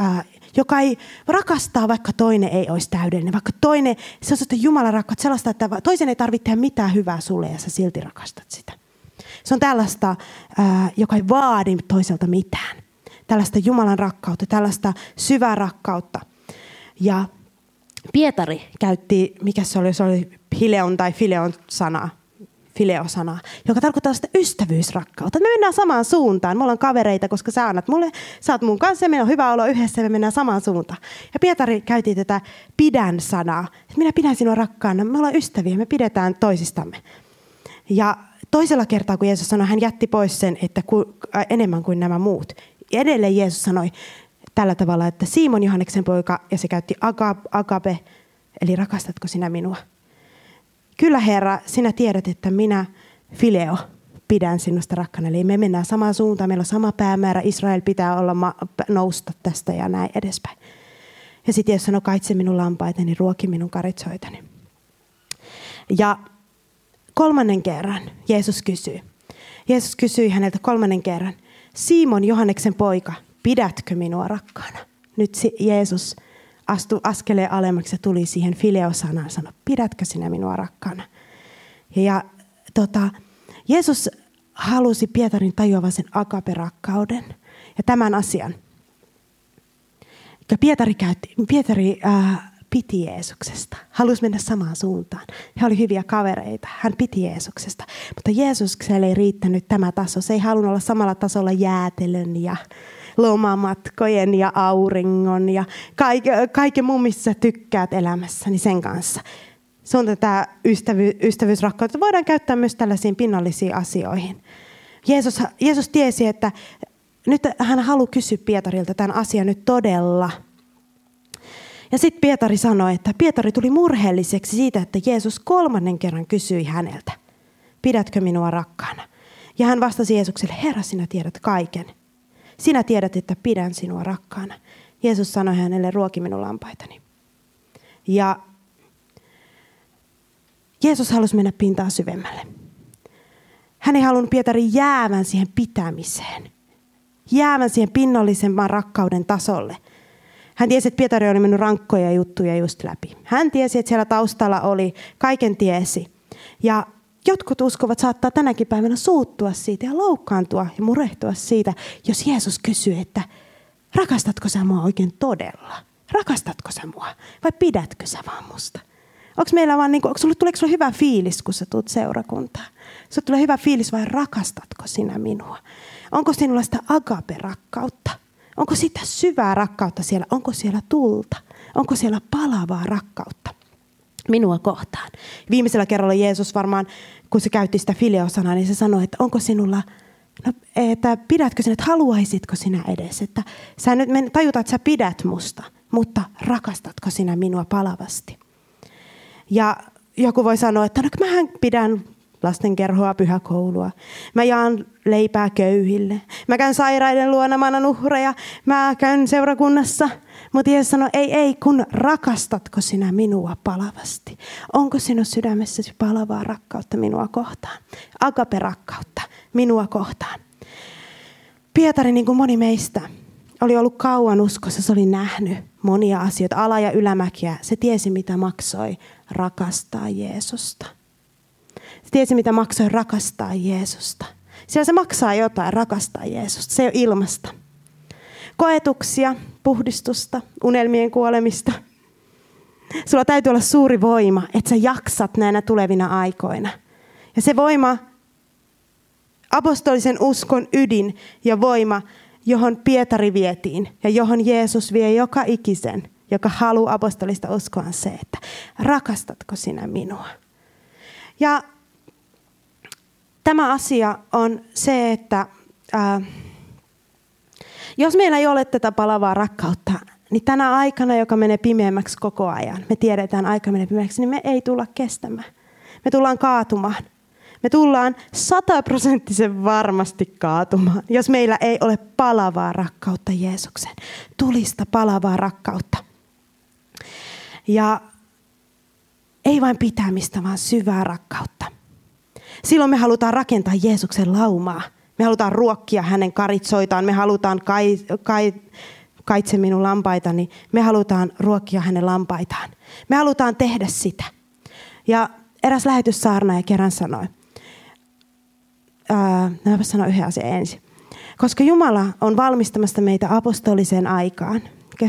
[0.00, 0.24] äh,
[0.56, 3.32] joka ei rakastaa, vaikka toinen ei olisi täydellinen.
[3.32, 7.46] Vaikka toinen, se on Jumalan rakkautta, sellaista, että toisen ei tarvitse tehdä mitään hyvää sulle
[7.46, 8.72] ja sä silti rakastat sitä.
[9.44, 10.16] Se on tällaista,
[10.96, 12.76] joka ei vaadi toiselta mitään.
[13.26, 16.20] Tällaista Jumalan rakkautta, tällaista syvää rakkautta.
[17.00, 17.24] Ja
[18.12, 20.30] Pietari käytti, mikä se oli, se oli
[20.60, 22.08] hileon tai fileon sana,
[22.80, 25.40] fileo-sanaa, joka tarkoittaa sitä ystävyysrakkautta.
[25.40, 26.56] Me mennään samaan suuntaan.
[26.56, 28.10] Me ollaan kavereita, koska sä annat mulle,
[28.40, 31.00] sä oot mun kanssa ja meillä on hyvä olo yhdessä ja me mennään samaan suuntaan.
[31.34, 32.40] Ja Pietari käytti tätä
[32.76, 33.66] pidän-sanaa.
[33.82, 35.04] Että minä pidän sinua rakkaana.
[35.04, 36.96] Me ollaan ystäviä, me pidetään toisistamme.
[37.90, 38.16] Ja
[38.50, 42.18] toisella kertaa, kun Jeesus sanoi, hän jätti pois sen, että ku, äh, enemmän kuin nämä
[42.18, 42.52] muut.
[42.92, 43.90] Ja edelleen Jeesus sanoi
[44.54, 46.94] tällä tavalla, että Simon Johanneksen poika, ja se käytti
[47.52, 47.98] agape,
[48.60, 49.76] eli rakastatko sinä minua?
[51.00, 52.84] Kyllä Herra, sinä tiedät, että minä,
[53.34, 53.76] Fileo,
[54.28, 55.28] pidän sinusta rakkana.
[55.28, 58.54] Eli me mennään samaan suuntaan, meillä on sama päämäärä, Israel pitää olla ma-
[58.88, 60.58] nousta tästä ja näin edespäin.
[61.46, 64.44] Ja sitten Jeesus sanoi, kaitse minun lampaitani, ruoki minun karitsoitani.
[65.98, 66.18] Ja
[67.14, 69.00] kolmannen kerran Jeesus kysyy.
[69.68, 71.34] Jeesus kysyi häneltä kolmannen kerran,
[71.74, 74.78] Simon Johanneksen poika, pidätkö minua rakkaana?
[75.16, 76.16] Nyt Jeesus
[76.70, 81.02] astui askeleen alemmaksi ja tuli siihen fileosanaan ja sanoi, pidätkö sinä minua rakkaana?
[81.96, 82.24] Ja
[82.74, 83.08] tota,
[83.68, 84.10] Jeesus
[84.52, 87.24] halusi Pietarin tajuavan sen agaperakkauden
[87.78, 88.54] ja tämän asian.
[90.50, 95.26] Ja Pietari, käytti, Pietari äh, piti Jeesuksesta, halusi mennä samaan suuntaan.
[95.60, 97.84] He oli hyviä kavereita, hän piti Jeesuksesta.
[98.14, 100.20] Mutta Jeesukselle ei riittänyt tämä taso.
[100.20, 102.56] Se ei halunnut olla samalla tasolla jäätelön ja
[103.16, 105.64] lomamatkojen ja auringon ja
[105.96, 109.20] kaiken, kaiken muun, missä tykkäät elämässä, niin sen kanssa.
[109.84, 112.00] Se on tätä ystävy, ystävyysrakkautta.
[112.00, 114.42] Voidaan käyttää myös tällaisiin pinnallisiin asioihin.
[115.06, 116.52] Jeesus, Jeesus tiesi, että
[117.26, 120.30] nyt hän haluaa kysyä Pietarilta tämän asian nyt todella.
[121.92, 127.12] Ja sitten Pietari sanoi, että Pietari tuli murheelliseksi siitä, että Jeesus kolmannen kerran kysyi häneltä,
[127.82, 129.08] pidätkö minua rakkaana?
[129.58, 131.84] Ja hän vastasi Jeesukselle, Herra, sinä tiedät kaiken.
[132.58, 134.54] Sinä tiedät, että pidän sinua rakkaana.
[135.02, 137.00] Jeesus sanoi hänelle, ruoki minun lampaitani.
[138.06, 138.36] Ja
[140.84, 142.46] Jeesus halusi mennä pintaa syvemmälle.
[143.78, 146.50] Hän ei halunnut Pietarin jäävän siihen pitämiseen.
[147.30, 149.76] Jäävän siihen pinnallisemman rakkauden tasolle.
[150.60, 153.16] Hän tiesi, että Pietari oli mennyt rankkoja juttuja just läpi.
[153.24, 156.12] Hän tiesi, että siellä taustalla oli, kaiken tiesi.
[156.62, 156.86] Ja
[157.26, 161.72] jotkut uskovat saattaa tänäkin päivänä suuttua siitä ja loukkaantua ja murehtua siitä,
[162.08, 163.22] jos Jeesus kysyy, että
[163.94, 165.74] rakastatko sä mua oikein todella?
[166.12, 167.06] Rakastatko sä mua
[167.44, 168.80] vai pidätkö sä vaan musta?
[169.36, 172.66] Onko meillä vaan, niin kuin, sulle, tuleeko sulle hyvä fiilis, kun sä tulet seurakuntaan?
[173.10, 175.58] Sulle tulee hyvä fiilis vai rakastatko sinä minua?
[176.12, 178.10] Onko sinulla sitä agape-rakkautta?
[178.60, 180.26] Onko sitä syvää rakkautta siellä?
[180.30, 181.36] Onko siellä tulta?
[181.74, 183.50] Onko siellä palavaa rakkautta?
[184.28, 185.10] minua kohtaan.
[185.50, 186.86] Viimeisellä kerralla Jeesus varmaan,
[187.30, 189.82] kun se käytti sitä fileosanaa, niin se sanoi, että onko sinulla,
[190.46, 193.42] no, että pidätkö sinä, että haluaisitko sinä edes, että
[193.78, 198.38] sä nyt tajutat, että sä pidät musta, mutta rakastatko sinä minua palavasti.
[199.50, 199.76] Ja
[200.16, 202.04] joku voi sanoa, että no mähän pidän
[202.42, 203.90] lastenkerhoa, pyhäkoulua.
[204.34, 206.20] Mä jaan leipää köyhille.
[206.48, 208.34] Mä käyn sairaiden luona, mä annan uhreja.
[208.66, 210.08] Mä käyn seurakunnassa–
[210.52, 214.38] mutta Jeesus sanoi, ei, ei, kun rakastatko sinä minua palavasti?
[214.72, 217.78] Onko sinun sydämessäsi palavaa rakkautta minua kohtaan?
[218.20, 219.22] Agape-rakkautta
[219.52, 220.40] minua kohtaan.
[221.74, 223.00] Pietari, niin kuin moni meistä,
[223.60, 224.82] oli ollut kauan uskossa.
[224.82, 227.56] Se oli nähnyt monia asioita, ala- ja ylämäkiä.
[227.62, 228.96] Se tiesi, mitä maksoi
[229.30, 230.86] rakastaa Jeesusta.
[232.10, 234.26] Se tiesi, mitä maksoi rakastaa Jeesusta.
[234.66, 236.74] Siellä se maksaa jotain rakastaa Jeesusta.
[236.74, 237.54] Se ei ole ilmasta.
[238.56, 241.72] Koetuksia, puhdistusta, unelmien kuolemista.
[243.06, 246.70] Sulla täytyy olla suuri voima, että sä jaksat näinä tulevina aikoina.
[247.36, 247.98] Ja se voima,
[249.50, 252.02] apostolisen uskon ydin ja voima,
[252.46, 258.08] johon Pietari vietiin ja johon Jeesus vie joka ikisen, joka haluaa apostolista uskoa, on se,
[258.08, 258.38] että
[258.78, 260.26] rakastatko sinä minua?
[261.40, 261.62] Ja
[263.44, 265.46] tämä asia on se, että
[265.92, 266.20] ää,
[267.96, 269.92] jos meillä ei ole tätä palavaa rakkautta,
[270.30, 274.40] niin tänä aikana, joka menee pimeämmäksi koko ajan, me tiedetään aika menee pimeäksi, niin me
[274.44, 275.52] ei tulla kestämään.
[276.04, 277.04] Me tullaan kaatumaan.
[277.62, 283.94] Me tullaan sataprosenttisen varmasti kaatumaan, jos meillä ei ole palavaa rakkautta Jeesukseen.
[284.36, 285.98] Tulista palavaa rakkautta.
[287.66, 288.00] Ja
[289.44, 291.66] ei vain pitämistä, vaan syvää rakkautta.
[292.64, 294.82] Silloin me halutaan rakentaa Jeesuksen laumaa.
[295.18, 298.54] Me halutaan ruokkia hänen karitsoitaan, me halutaan kai, kai,
[299.24, 302.70] kaitse minun lampaitani, me halutaan ruokkia hänen lampaitaan.
[303.08, 304.24] Me halutaan tehdä sitä.
[305.08, 305.28] Ja
[305.62, 307.24] eräs lähetyssaarnaaja kerran sanoi,
[309.08, 309.50] ää,
[309.82, 310.80] sanoa yhden asian ensin.
[311.38, 314.62] Koska Jumala on valmistamassa meitä apostoliseen aikaan,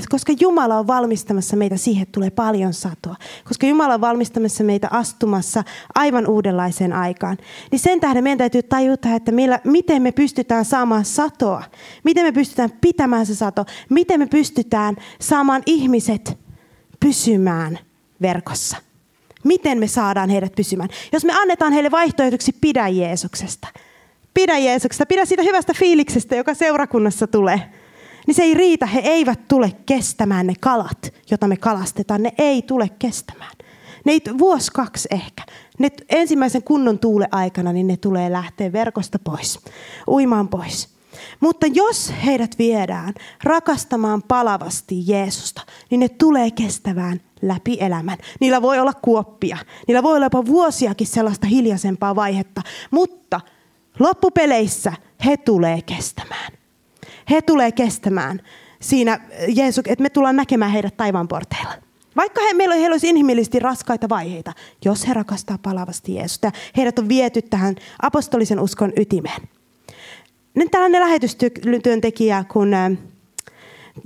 [0.09, 3.15] koska Jumala on valmistamassa meitä siihen, että tulee paljon satoa,
[3.47, 5.63] koska Jumala on valmistamassa meitä astumassa
[5.95, 7.37] aivan uudenlaiseen aikaan,
[7.71, 11.63] niin sen tähden meidän täytyy tajuta, että millä, miten me pystytään saamaan satoa,
[12.03, 16.37] miten me pystytään pitämään se sato, miten me pystytään saamaan ihmiset
[16.99, 17.79] pysymään
[18.21, 18.77] verkossa.
[19.43, 20.89] Miten me saadaan heidät pysymään?
[21.13, 23.67] Jos me annetaan heille vaihtoehdoksi pidä Jeesuksesta,
[24.33, 27.61] pidä Jeesuksesta, pidä siitä hyvästä fiiliksestä, joka seurakunnassa tulee–
[28.27, 28.85] niin se ei riitä.
[28.85, 32.23] He eivät tule kestämään ne kalat, joita me kalastetaan.
[32.23, 33.51] Ne ei tule kestämään.
[34.05, 35.43] Ne ei, vuosi kaksi ehkä.
[35.79, 39.59] Ne ensimmäisen kunnon tuule aikana, niin ne tulee lähteä verkosta pois,
[40.07, 40.89] uimaan pois.
[41.39, 48.17] Mutta jos heidät viedään rakastamaan palavasti Jeesusta, niin ne tulee kestävään läpi elämän.
[48.39, 49.57] Niillä voi olla kuoppia,
[49.87, 53.41] niillä voi olla jopa vuosiakin sellaista hiljaisempaa vaihetta, mutta
[53.99, 54.93] loppupeleissä
[55.25, 56.40] he tulee kestämään.
[57.29, 58.41] He tulee kestämään
[58.79, 61.73] siinä, Jeesus, että me tullaan näkemään heidät taivaan porteilla.
[62.15, 64.53] Vaikka he, meillä, heillä olisi inhimillisesti raskaita vaiheita,
[64.85, 66.51] jos he rakastaa palavasti Jeesusta.
[66.77, 69.41] Heidät on viety tähän apostolisen uskon ytimeen.
[70.53, 72.71] Nyt tällainen lähetystyöntekijä, kun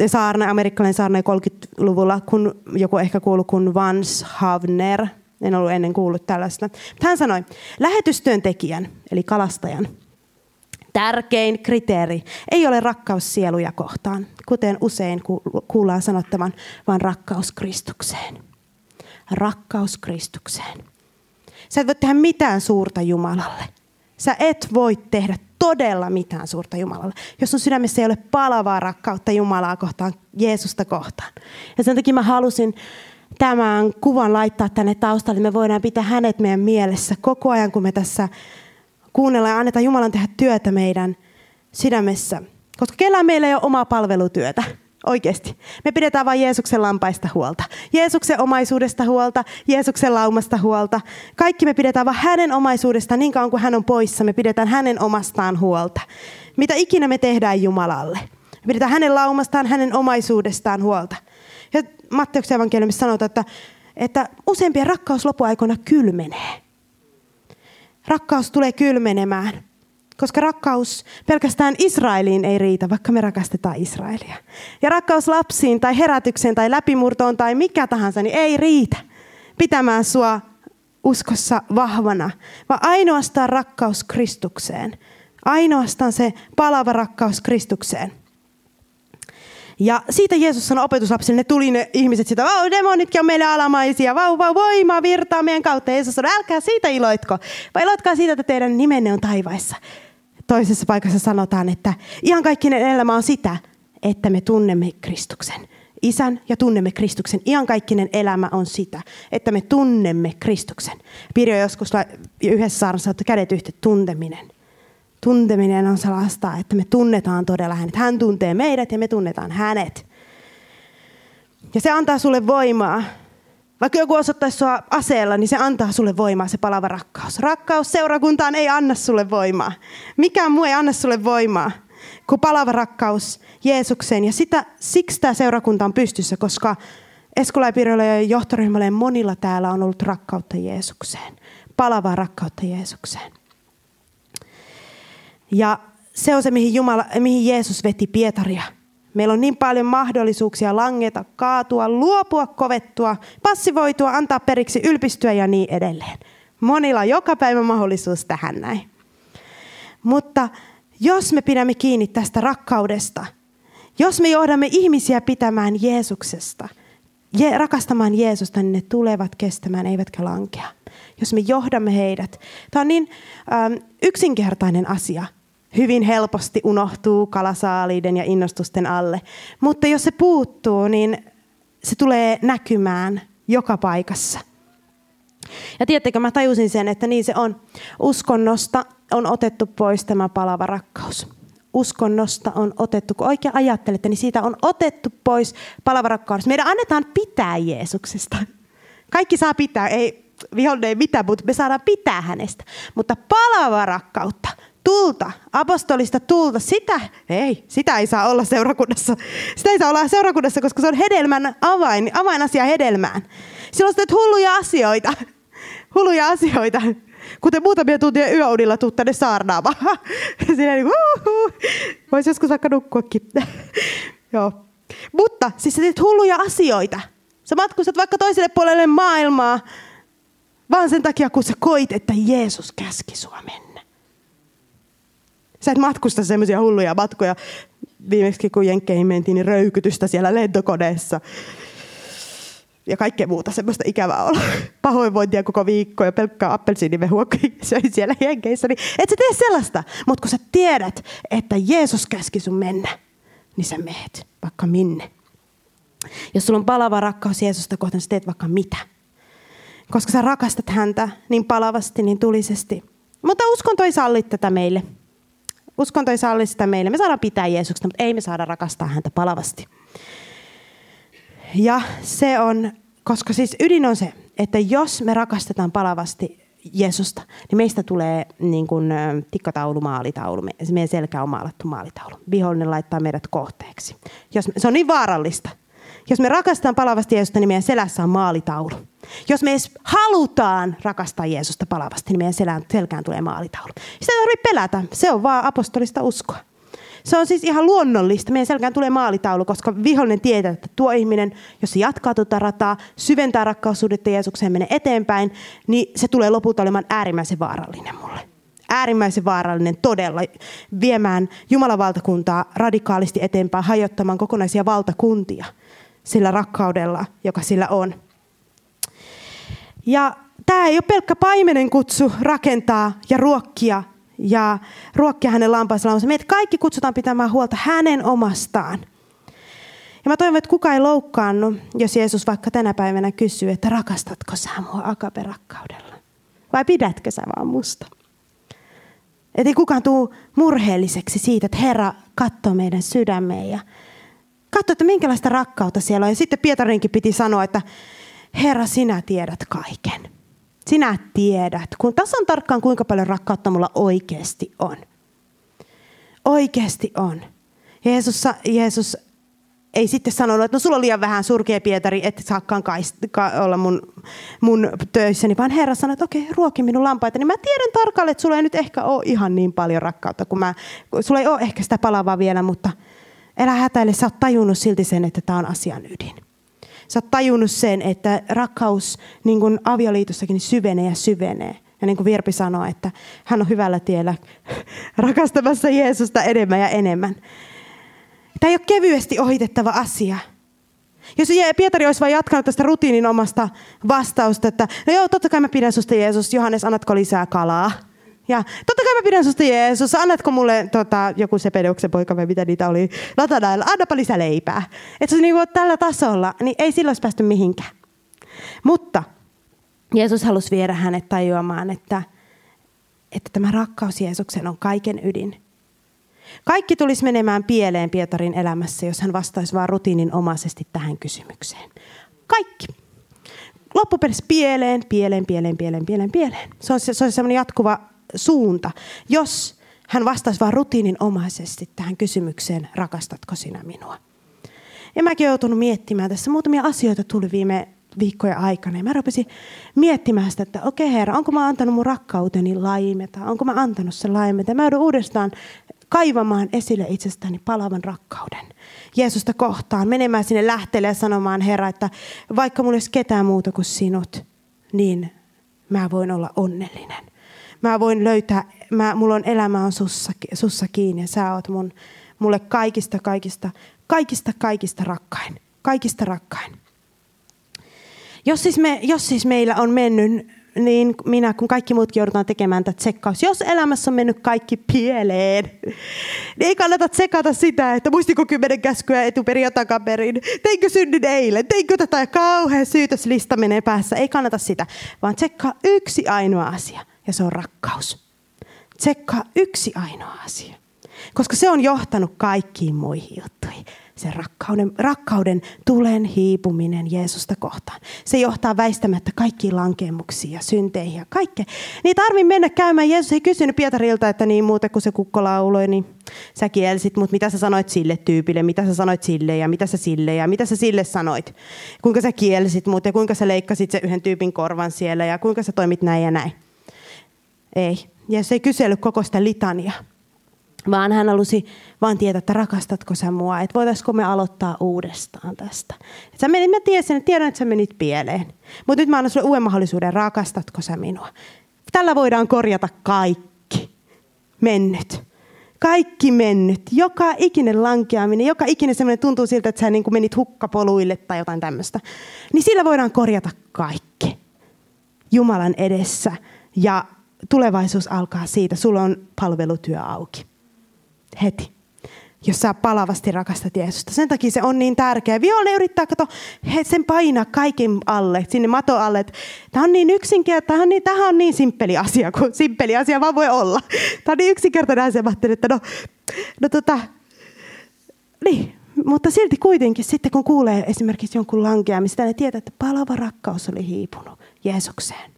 [0.08, 5.08] saarna, amerikkalainen saarna 30-luvulla, kun joku ehkä kuuluu kun Vance Havner,
[5.42, 6.70] en ollut ennen kuullut tällaista.
[7.02, 7.44] Hän sanoi,
[7.80, 9.88] lähetystyöntekijän, eli kalastajan,
[10.96, 15.22] tärkein kriteeri ei ole rakkaus sieluja kohtaan, kuten usein
[15.68, 16.54] kuullaan sanottavan,
[16.88, 18.44] vaan rakkaus Kristukseen.
[19.32, 20.84] Rakkaus Kristukseen.
[21.70, 23.64] Sä et voi tehdä mitään suurta Jumalalle.
[24.18, 29.32] Sä et voi tehdä todella mitään suurta Jumalalle, jos sun sydämessä ei ole palavaa rakkautta
[29.32, 31.32] Jumalaa kohtaan, Jeesusta kohtaan.
[31.78, 32.76] Ja sen takia mä halusin
[33.40, 37.92] tämän kuvan laittaa tänne taustalle, me voidaan pitää hänet meidän mielessä koko ajan, kun me
[37.92, 38.30] tässä
[39.16, 41.16] kuunnella ja annetaan Jumalan tehdä työtä meidän
[41.72, 42.42] sydämessä.
[42.80, 44.64] Koska kellään meillä ei ole omaa palvelutyötä.
[45.06, 45.58] Oikeasti.
[45.86, 47.64] Me pidetään vain Jeesuksen lampaista huolta.
[47.94, 51.02] Jeesuksen omaisuudesta huolta, Jeesuksen laumasta huolta.
[51.36, 54.24] Kaikki me pidetään vain hänen omaisuudesta niin kauan kuin hän on poissa.
[54.24, 56.02] Me pidetään hänen omastaan huolta.
[56.58, 58.20] Mitä ikinä me tehdään Jumalalle.
[58.52, 61.16] Me pidetään hänen laumastaan, hänen omaisuudestaan huolta.
[61.74, 63.44] Ja Matteuksen evankeliumissa sanotaan, että,
[63.96, 66.65] että useimpien rakkaus lopuaikoina kylmenee
[68.08, 69.64] rakkaus tulee kylmenemään.
[70.18, 74.36] Koska rakkaus pelkästään Israeliin ei riitä, vaikka me rakastetaan Israelia.
[74.82, 78.98] Ja rakkaus lapsiin tai herätykseen tai läpimurtoon tai mikä tahansa, niin ei riitä
[79.58, 80.42] pitämään sua
[81.04, 82.32] uskossa vahvana,
[82.70, 84.98] vaan ainoastaan rakkaus Kristukseen.
[85.46, 88.12] Ainoastaan se palava rakkaus Kristukseen.
[89.80, 94.16] Ja siitä Jeesus sanoi opetuslapsille, ne tuli ne ihmiset sitä, vau, demonitkin on meille alamaisia,
[94.16, 95.92] vau, vau, voima virtaa meidän kautta.
[95.92, 97.38] Ja Jeesus sanoi, älkää siitä iloitko,
[97.76, 99.76] vai iloitkaa siitä, että teidän nimenne on taivaissa.
[100.48, 103.58] Toisessa paikassa sanotaan, että ihan kaikkinen elämä on sitä,
[104.04, 105.68] että me tunnemme Kristuksen.
[106.02, 107.42] Isän ja tunnemme Kristuksen.
[107.46, 110.98] Iankaikkinen elämä on sitä, että me tunnemme Kristuksen.
[111.34, 111.90] Pirjo joskus
[112.44, 114.55] yhdessä saarnassa että kädet yhteen tunteminen
[115.26, 117.96] tunteminen on sellaista, että me tunnetaan todella hänet.
[117.96, 120.06] Hän tuntee meidät ja me tunnetaan hänet.
[121.74, 123.04] Ja se antaa sulle voimaa.
[123.82, 127.40] Vaikka joku osoittaisi sua aseella, niin se antaa sulle voimaa, se palava rakkaus.
[127.40, 129.72] Rakkaus seurakuntaan ei anna sulle voimaa.
[130.18, 131.72] Mikään muu ei anna sulle voimaa.
[132.28, 134.26] kuin palava rakkaus Jeesukseen.
[134.26, 136.76] Ja sitä, siksi tämä seurakunta on pystyssä, koska
[137.36, 141.36] Eskulaipiirroilla ja johtoryhmälle monilla täällä on ollut rakkautta Jeesukseen.
[141.78, 143.45] Palavaa rakkautta Jeesukseen.
[145.52, 145.80] Ja
[146.14, 148.62] se on se, mihin, Jumala, mihin Jeesus veti Pietaria.
[149.14, 155.74] Meillä on niin paljon mahdollisuuksia langeta, kaatua, luopua, kovettua, passivoitua, antaa periksi, ylpistyä ja niin
[155.74, 156.20] edelleen.
[156.60, 158.90] Monilla on joka päivä mahdollisuus tähän näin.
[160.04, 160.50] Mutta
[161.00, 163.26] jos me pidämme kiinni tästä rakkaudesta,
[164.00, 166.68] jos me johdamme ihmisiä pitämään Jeesuksesta,
[167.40, 170.68] je, rakastamaan Jeesusta, niin ne tulevat kestämään, eivätkä lankea.
[171.20, 172.40] Jos me johdamme heidät.
[172.72, 173.10] Tämä on niin
[173.54, 175.26] ähm, yksinkertainen asia.
[175.78, 179.22] Hyvin helposti unohtuu kalasaaliiden ja innostusten alle.
[179.62, 181.18] Mutta jos se puuttuu, niin
[181.84, 184.40] se tulee näkymään joka paikassa.
[185.80, 187.62] Ja tiedättekö, mä tajusin sen, että niin se on.
[188.00, 191.35] Uskonnosta on otettu pois tämä palava rakkaus.
[191.76, 196.48] Uskonnosta on otettu, kun oikein ajattelette, niin siitä on otettu pois palava rakkaus.
[196.48, 198.38] Meidän annetaan pitää Jeesuksesta.
[199.12, 202.64] Kaikki saa pitää, ei vihollinen ei mitään, mutta me saadaan pitää hänestä.
[202.96, 204.50] Mutta palava rakkautta,
[204.84, 209.16] tulta, apostolista tulta, sitä ei, sitä ei saa olla seurakunnassa.
[209.56, 213.22] Sitä ei saa olla seurakunnassa, koska se on hedelmän avain, avainasia hedelmään.
[213.72, 215.14] Silloin on hulluja asioita,
[215.96, 216.82] hulluja asioita,
[217.42, 219.76] kuten muutamia tuntia yöunilla tuu tänne saarnaamaan.
[220.56, 221.54] Siinä niin kuin,
[222.12, 223.22] voisi joskus vaikka nukkuakin.
[224.34, 224.52] Joo.
[225.12, 227.00] Mutta siis sä teet hulluja asioita.
[227.44, 229.60] Sä matkustat vaikka toiselle puolelle maailmaa,
[230.72, 233.82] vaan sen takia, kun sä koit, että Jeesus käski sua mennä.
[235.60, 237.36] Sä et matkusta semmoisia hulluja matkoja.
[238.10, 241.22] Viimeksi kun Jenkkeihin mentiin, niin röykytystä siellä lentokoneessa
[242.88, 244.42] ja kaikkea muuta semmoista ikävää olla.
[244.82, 247.26] Pahoinvointia koko viikko ja pelkkää appelsiinimehua,
[247.62, 248.68] söin siellä jenkeissä.
[248.68, 253.00] Niin et sä tee sellaista, mutta kun sä tiedät, että Jeesus käski sun mennä,
[253.58, 255.12] niin sä meet vaikka minne.
[256.34, 258.78] Jos sulla on palava rakkaus Jeesusta kohtaan, sä teet vaikka mitä.
[259.92, 262.84] Koska sä rakastat häntä niin palavasti, niin tulisesti.
[263.22, 264.84] Mutta uskonto ei salli tätä meille.
[265.78, 266.90] Uskonto ei salli sitä meille.
[266.90, 269.66] Me saadaan pitää Jeesuksesta, mutta ei me saada rakastaa häntä palavasti.
[271.56, 272.72] Ja se on,
[273.04, 278.68] koska siis ydin on se, että jos me rakastetaan palavasti Jeesusta, niin meistä tulee niin
[278.68, 278.94] kuin
[279.32, 280.42] tikkataulu, maalitaulu.
[280.72, 282.16] Meidän selkä on maalattu maalitaulu.
[282.32, 283.96] Vihollinen laittaa meidät kohteeksi.
[284.34, 285.50] Jos, se on niin vaarallista.
[286.10, 288.76] Jos me rakastetaan palavasti Jeesusta, niin meidän selässä on maalitaulu.
[289.30, 293.72] Jos me edes halutaan rakastaa Jeesusta palavasti, niin meidän selään, selkään tulee maalitaulu.
[294.00, 294.84] Sitä ei tarvitse pelätä.
[294.94, 296.38] Se on vaan apostolista uskoa.
[297.06, 298.32] Se on siis ihan luonnollista.
[298.32, 302.78] Meidän selkään tulee maalitaulu, koska vihollinen tietää, että tuo ihminen, jos se jatkaa tuota rataa,
[302.96, 305.32] syventää rakkaussuhdetta Jeesukseen, menee eteenpäin,
[305.68, 308.20] niin se tulee lopulta olemaan äärimmäisen vaarallinen mulle.
[308.70, 310.22] Äärimmäisen vaarallinen todella
[310.80, 315.46] viemään Jumalan valtakuntaa radikaalisti eteenpäin, hajottamaan kokonaisia valtakuntia
[316.04, 317.94] sillä rakkaudella, joka sillä on.
[319.86, 320.16] Ja
[320.46, 323.84] tämä ei ole pelkkä paimenen kutsu rakentaa ja ruokkia
[324.18, 324.58] ja
[324.96, 326.08] ruokkia hänen lampaansa laumansa.
[326.08, 328.80] Meitä kaikki kutsutaan pitämään huolta hänen omastaan.
[330.06, 334.36] Ja mä toivon, että kukaan ei loukkaannu, jos Jeesus vaikka tänä päivänä kysyy, että rakastatko
[334.36, 335.96] sä mua akaperakkaudella?
[336.54, 337.86] Vai pidätkö sä vaan musta?
[339.36, 343.60] Että ei kukaan tuu murheelliseksi siitä, että Herra katsoo meidän sydämeen ja
[344.50, 346.12] katsoo, että minkälaista rakkautta siellä on.
[346.12, 347.62] Ja sitten Pietarinkin piti sanoa, että
[348.44, 350.15] Herra, sinä tiedät kaiken.
[350.70, 354.78] Sinä tiedät, kun tasan tarkkaan kuinka paljon rakkautta mulla oikeasti on.
[356.26, 357.22] Oikeasti on.
[357.86, 358.98] Jeesus, Jeesus
[359.74, 362.64] ei sitten sanonut, että no sulla on liian vähän surkea Pietari, että saakaan
[363.12, 363.82] ka- olla mun,
[364.42, 367.20] mun töissäni, vaan Herra sanoi, että okei, ruoki minun lampaita.
[367.20, 370.40] Niin mä tiedän tarkalleen, että sulla ei nyt ehkä ole ihan niin paljon rakkautta, kun
[370.40, 370.54] mä,
[371.02, 372.70] sulla ei ole ehkä sitä palavaa vielä, mutta
[373.40, 376.25] älä hätäile, sä oot tajunnut silti sen, että tämä on asian ydin.
[376.88, 381.56] Sä oot tajunnut sen, että rakkaus niin kuin avioliitossakin syvenee ja syvenee.
[381.82, 382.92] Ja niin kuin Virpi sanoi, että
[383.26, 384.16] hän on hyvällä tiellä
[384.98, 387.16] rakastamassa Jeesusta enemmän ja enemmän.
[388.40, 390.18] Tämä ei ole kevyesti ohitettava asia.
[391.18, 393.50] Jos Pietari olisi vain jatkanut tästä rutiinin omasta
[393.88, 397.72] vastausta, että no joo, totta kai mä pidän susta Jeesus, Johannes, annatko lisää kalaa?
[398.28, 402.46] Ja totta kai mä pidän susta Jeesus, annatko mulle tota, joku Sepedeuksen poika vai mitä
[402.46, 404.64] niitä oli, latanailla, annapa lisää leipää.
[405.02, 407.70] Että se niin kuin tällä tasolla, niin ei silloin päästy mihinkään.
[408.64, 409.04] Mutta
[409.94, 412.04] Jeesus halusi viedä hänet tajuamaan, että,
[413.12, 415.42] että tämä rakkaus Jeesuksen on kaiken ydin.
[416.46, 421.70] Kaikki tulisi menemään pieleen Pietarin elämässä, jos hän vastaisi vain rutiininomaisesti tähän kysymykseen.
[422.28, 422.68] Kaikki.
[423.76, 426.50] Loppupeleissä pieleen, pieleen, pieleen, pieleen, pieleen, pieleen.
[426.60, 427.80] Se on, se on semmoinen jatkuva
[428.16, 428.72] suunta,
[429.10, 429.56] jos
[429.90, 433.98] hän vastasi vain rutiininomaisesti tähän kysymykseen, rakastatko sinä minua?
[434.96, 436.32] Ja mäkin joutunut miettimään tässä.
[436.32, 437.68] Muutamia asioita tuli viime
[438.00, 438.78] viikkojen aikana.
[438.78, 439.26] Ja mä rupesin
[439.76, 443.26] miettimään sitä, että okei herra, onko mä antanut mun rakkauteni laimeta?
[443.26, 444.54] Onko mä antanut sen laimeta?
[444.54, 445.32] Mä joudun uudestaan
[445.90, 448.46] kaivamaan esille itsestäni palavan rakkauden.
[448.96, 451.90] Jeesusta kohtaan, menemään sinne lähteelle ja sanomaan, Herra, että
[452.36, 454.26] vaikka mulla olisi ketään muuta kuin sinut,
[454.74, 455.12] niin
[455.70, 457.15] mä voin olla onnellinen.
[457.62, 461.74] Mä voin löytää, mä, mulla on elämä on sussa, sussa kiinni ja sä oot mun,
[462.20, 463.50] mulle kaikista, kaikista,
[463.88, 465.42] kaikista, kaikista rakkain.
[465.62, 466.58] Kaikista rakkain.
[468.26, 472.64] Jos siis, me, jos siis meillä on mennyt niin minä kun kaikki muutkin joudutaan tekemään
[472.64, 473.24] tätä tsekkaus.
[473.24, 475.52] Jos elämässä on mennyt kaikki pieleen,
[476.36, 480.22] niin ei kannata tsekata sitä, että muistiko kymmenen käskyä etuperin ja takaperin.
[480.44, 481.48] Teinkö synnin eilen?
[481.48, 483.96] Teinkö tätä kauhean syytöslista menee päässä?
[483.96, 484.66] Ei kannata sitä,
[485.02, 488.06] vaan tsekkaa yksi ainoa asia ja se on rakkaus.
[488.78, 490.56] Tsekkaa yksi ainoa asia,
[491.14, 493.66] koska se on johtanut kaikkiin muihin juttuihin
[493.96, 497.82] se rakkauden, rakkauden tulen hiipuminen Jeesusta kohtaan.
[498.06, 501.46] Se johtaa väistämättä kaikkiin lankemuksiin ja synteihin ja kaikkea.
[501.84, 502.90] Niin tarvii mennä käymään.
[502.90, 505.86] Jeesus ei kysynyt Pietarilta, että niin muuten kuin se kukko lauloi, niin
[506.40, 509.78] sä kielsit, mutta mitä sä sanoit sille tyypille, mitä sä sanoit sille ja mitä sä
[509.78, 511.36] sille ja mitä sä sille sanoit.
[511.82, 515.44] Kuinka sä kielsit mut ja kuinka sä leikkasit se yhden tyypin korvan siellä ja kuinka
[515.44, 516.45] sä toimit näin ja näin.
[517.56, 517.90] Ei.
[518.10, 519.72] Jeesus ei kysellyt koko sitä litania
[520.72, 521.46] vaan hän halusi
[521.82, 525.76] vaan tietää, että rakastatko sä mua, että voitaisiko me aloittaa uudestaan tästä.
[526.14, 528.26] Et sä menit, mä tiesin, että tiedän, että sä menit pieleen,
[528.68, 531.08] mutta nyt mä annan sulle uuden mahdollisuuden, rakastatko sä minua.
[531.72, 533.76] Tällä voidaan korjata kaikki
[534.42, 535.04] mennyt.
[535.60, 540.16] Kaikki mennyt, joka ikinen lankeaminen, joka ikinen semmoinen tuntuu siltä, että sä niin kuin menit
[540.16, 541.80] hukkapoluille tai jotain tämmöistä.
[542.34, 544.18] Niin sillä voidaan korjata kaikki
[545.12, 546.12] Jumalan edessä
[546.56, 546.86] ja
[547.30, 548.56] tulevaisuus alkaa siitä.
[548.56, 550.26] Sulla on palvelutyö auki
[551.24, 551.56] heti
[552.28, 553.92] jos sä palavasti rakastat Jeesusta.
[553.92, 555.22] Sen takia se on niin tärkeä.
[555.22, 556.08] Vihollinen yrittää kato,
[556.56, 559.06] he, sen painaa kaiken alle, sinne mato alle.
[559.52, 563.16] Tämä on niin yksinkertainen, on niin, tämähän on niin simppeli asia, kuin simppeli asia vaan
[563.16, 563.60] voi olla.
[564.04, 565.60] Tämä on niin yksinkertainen asia, mä että no,
[566.42, 566.80] no tota,
[568.26, 568.56] niin.
[568.86, 573.68] Mutta silti kuitenkin sitten kun kuulee esimerkiksi jonkun lankeamista, niin tietää, että palava rakkaus oli
[573.68, 575.12] hiipunut Jeesukseen.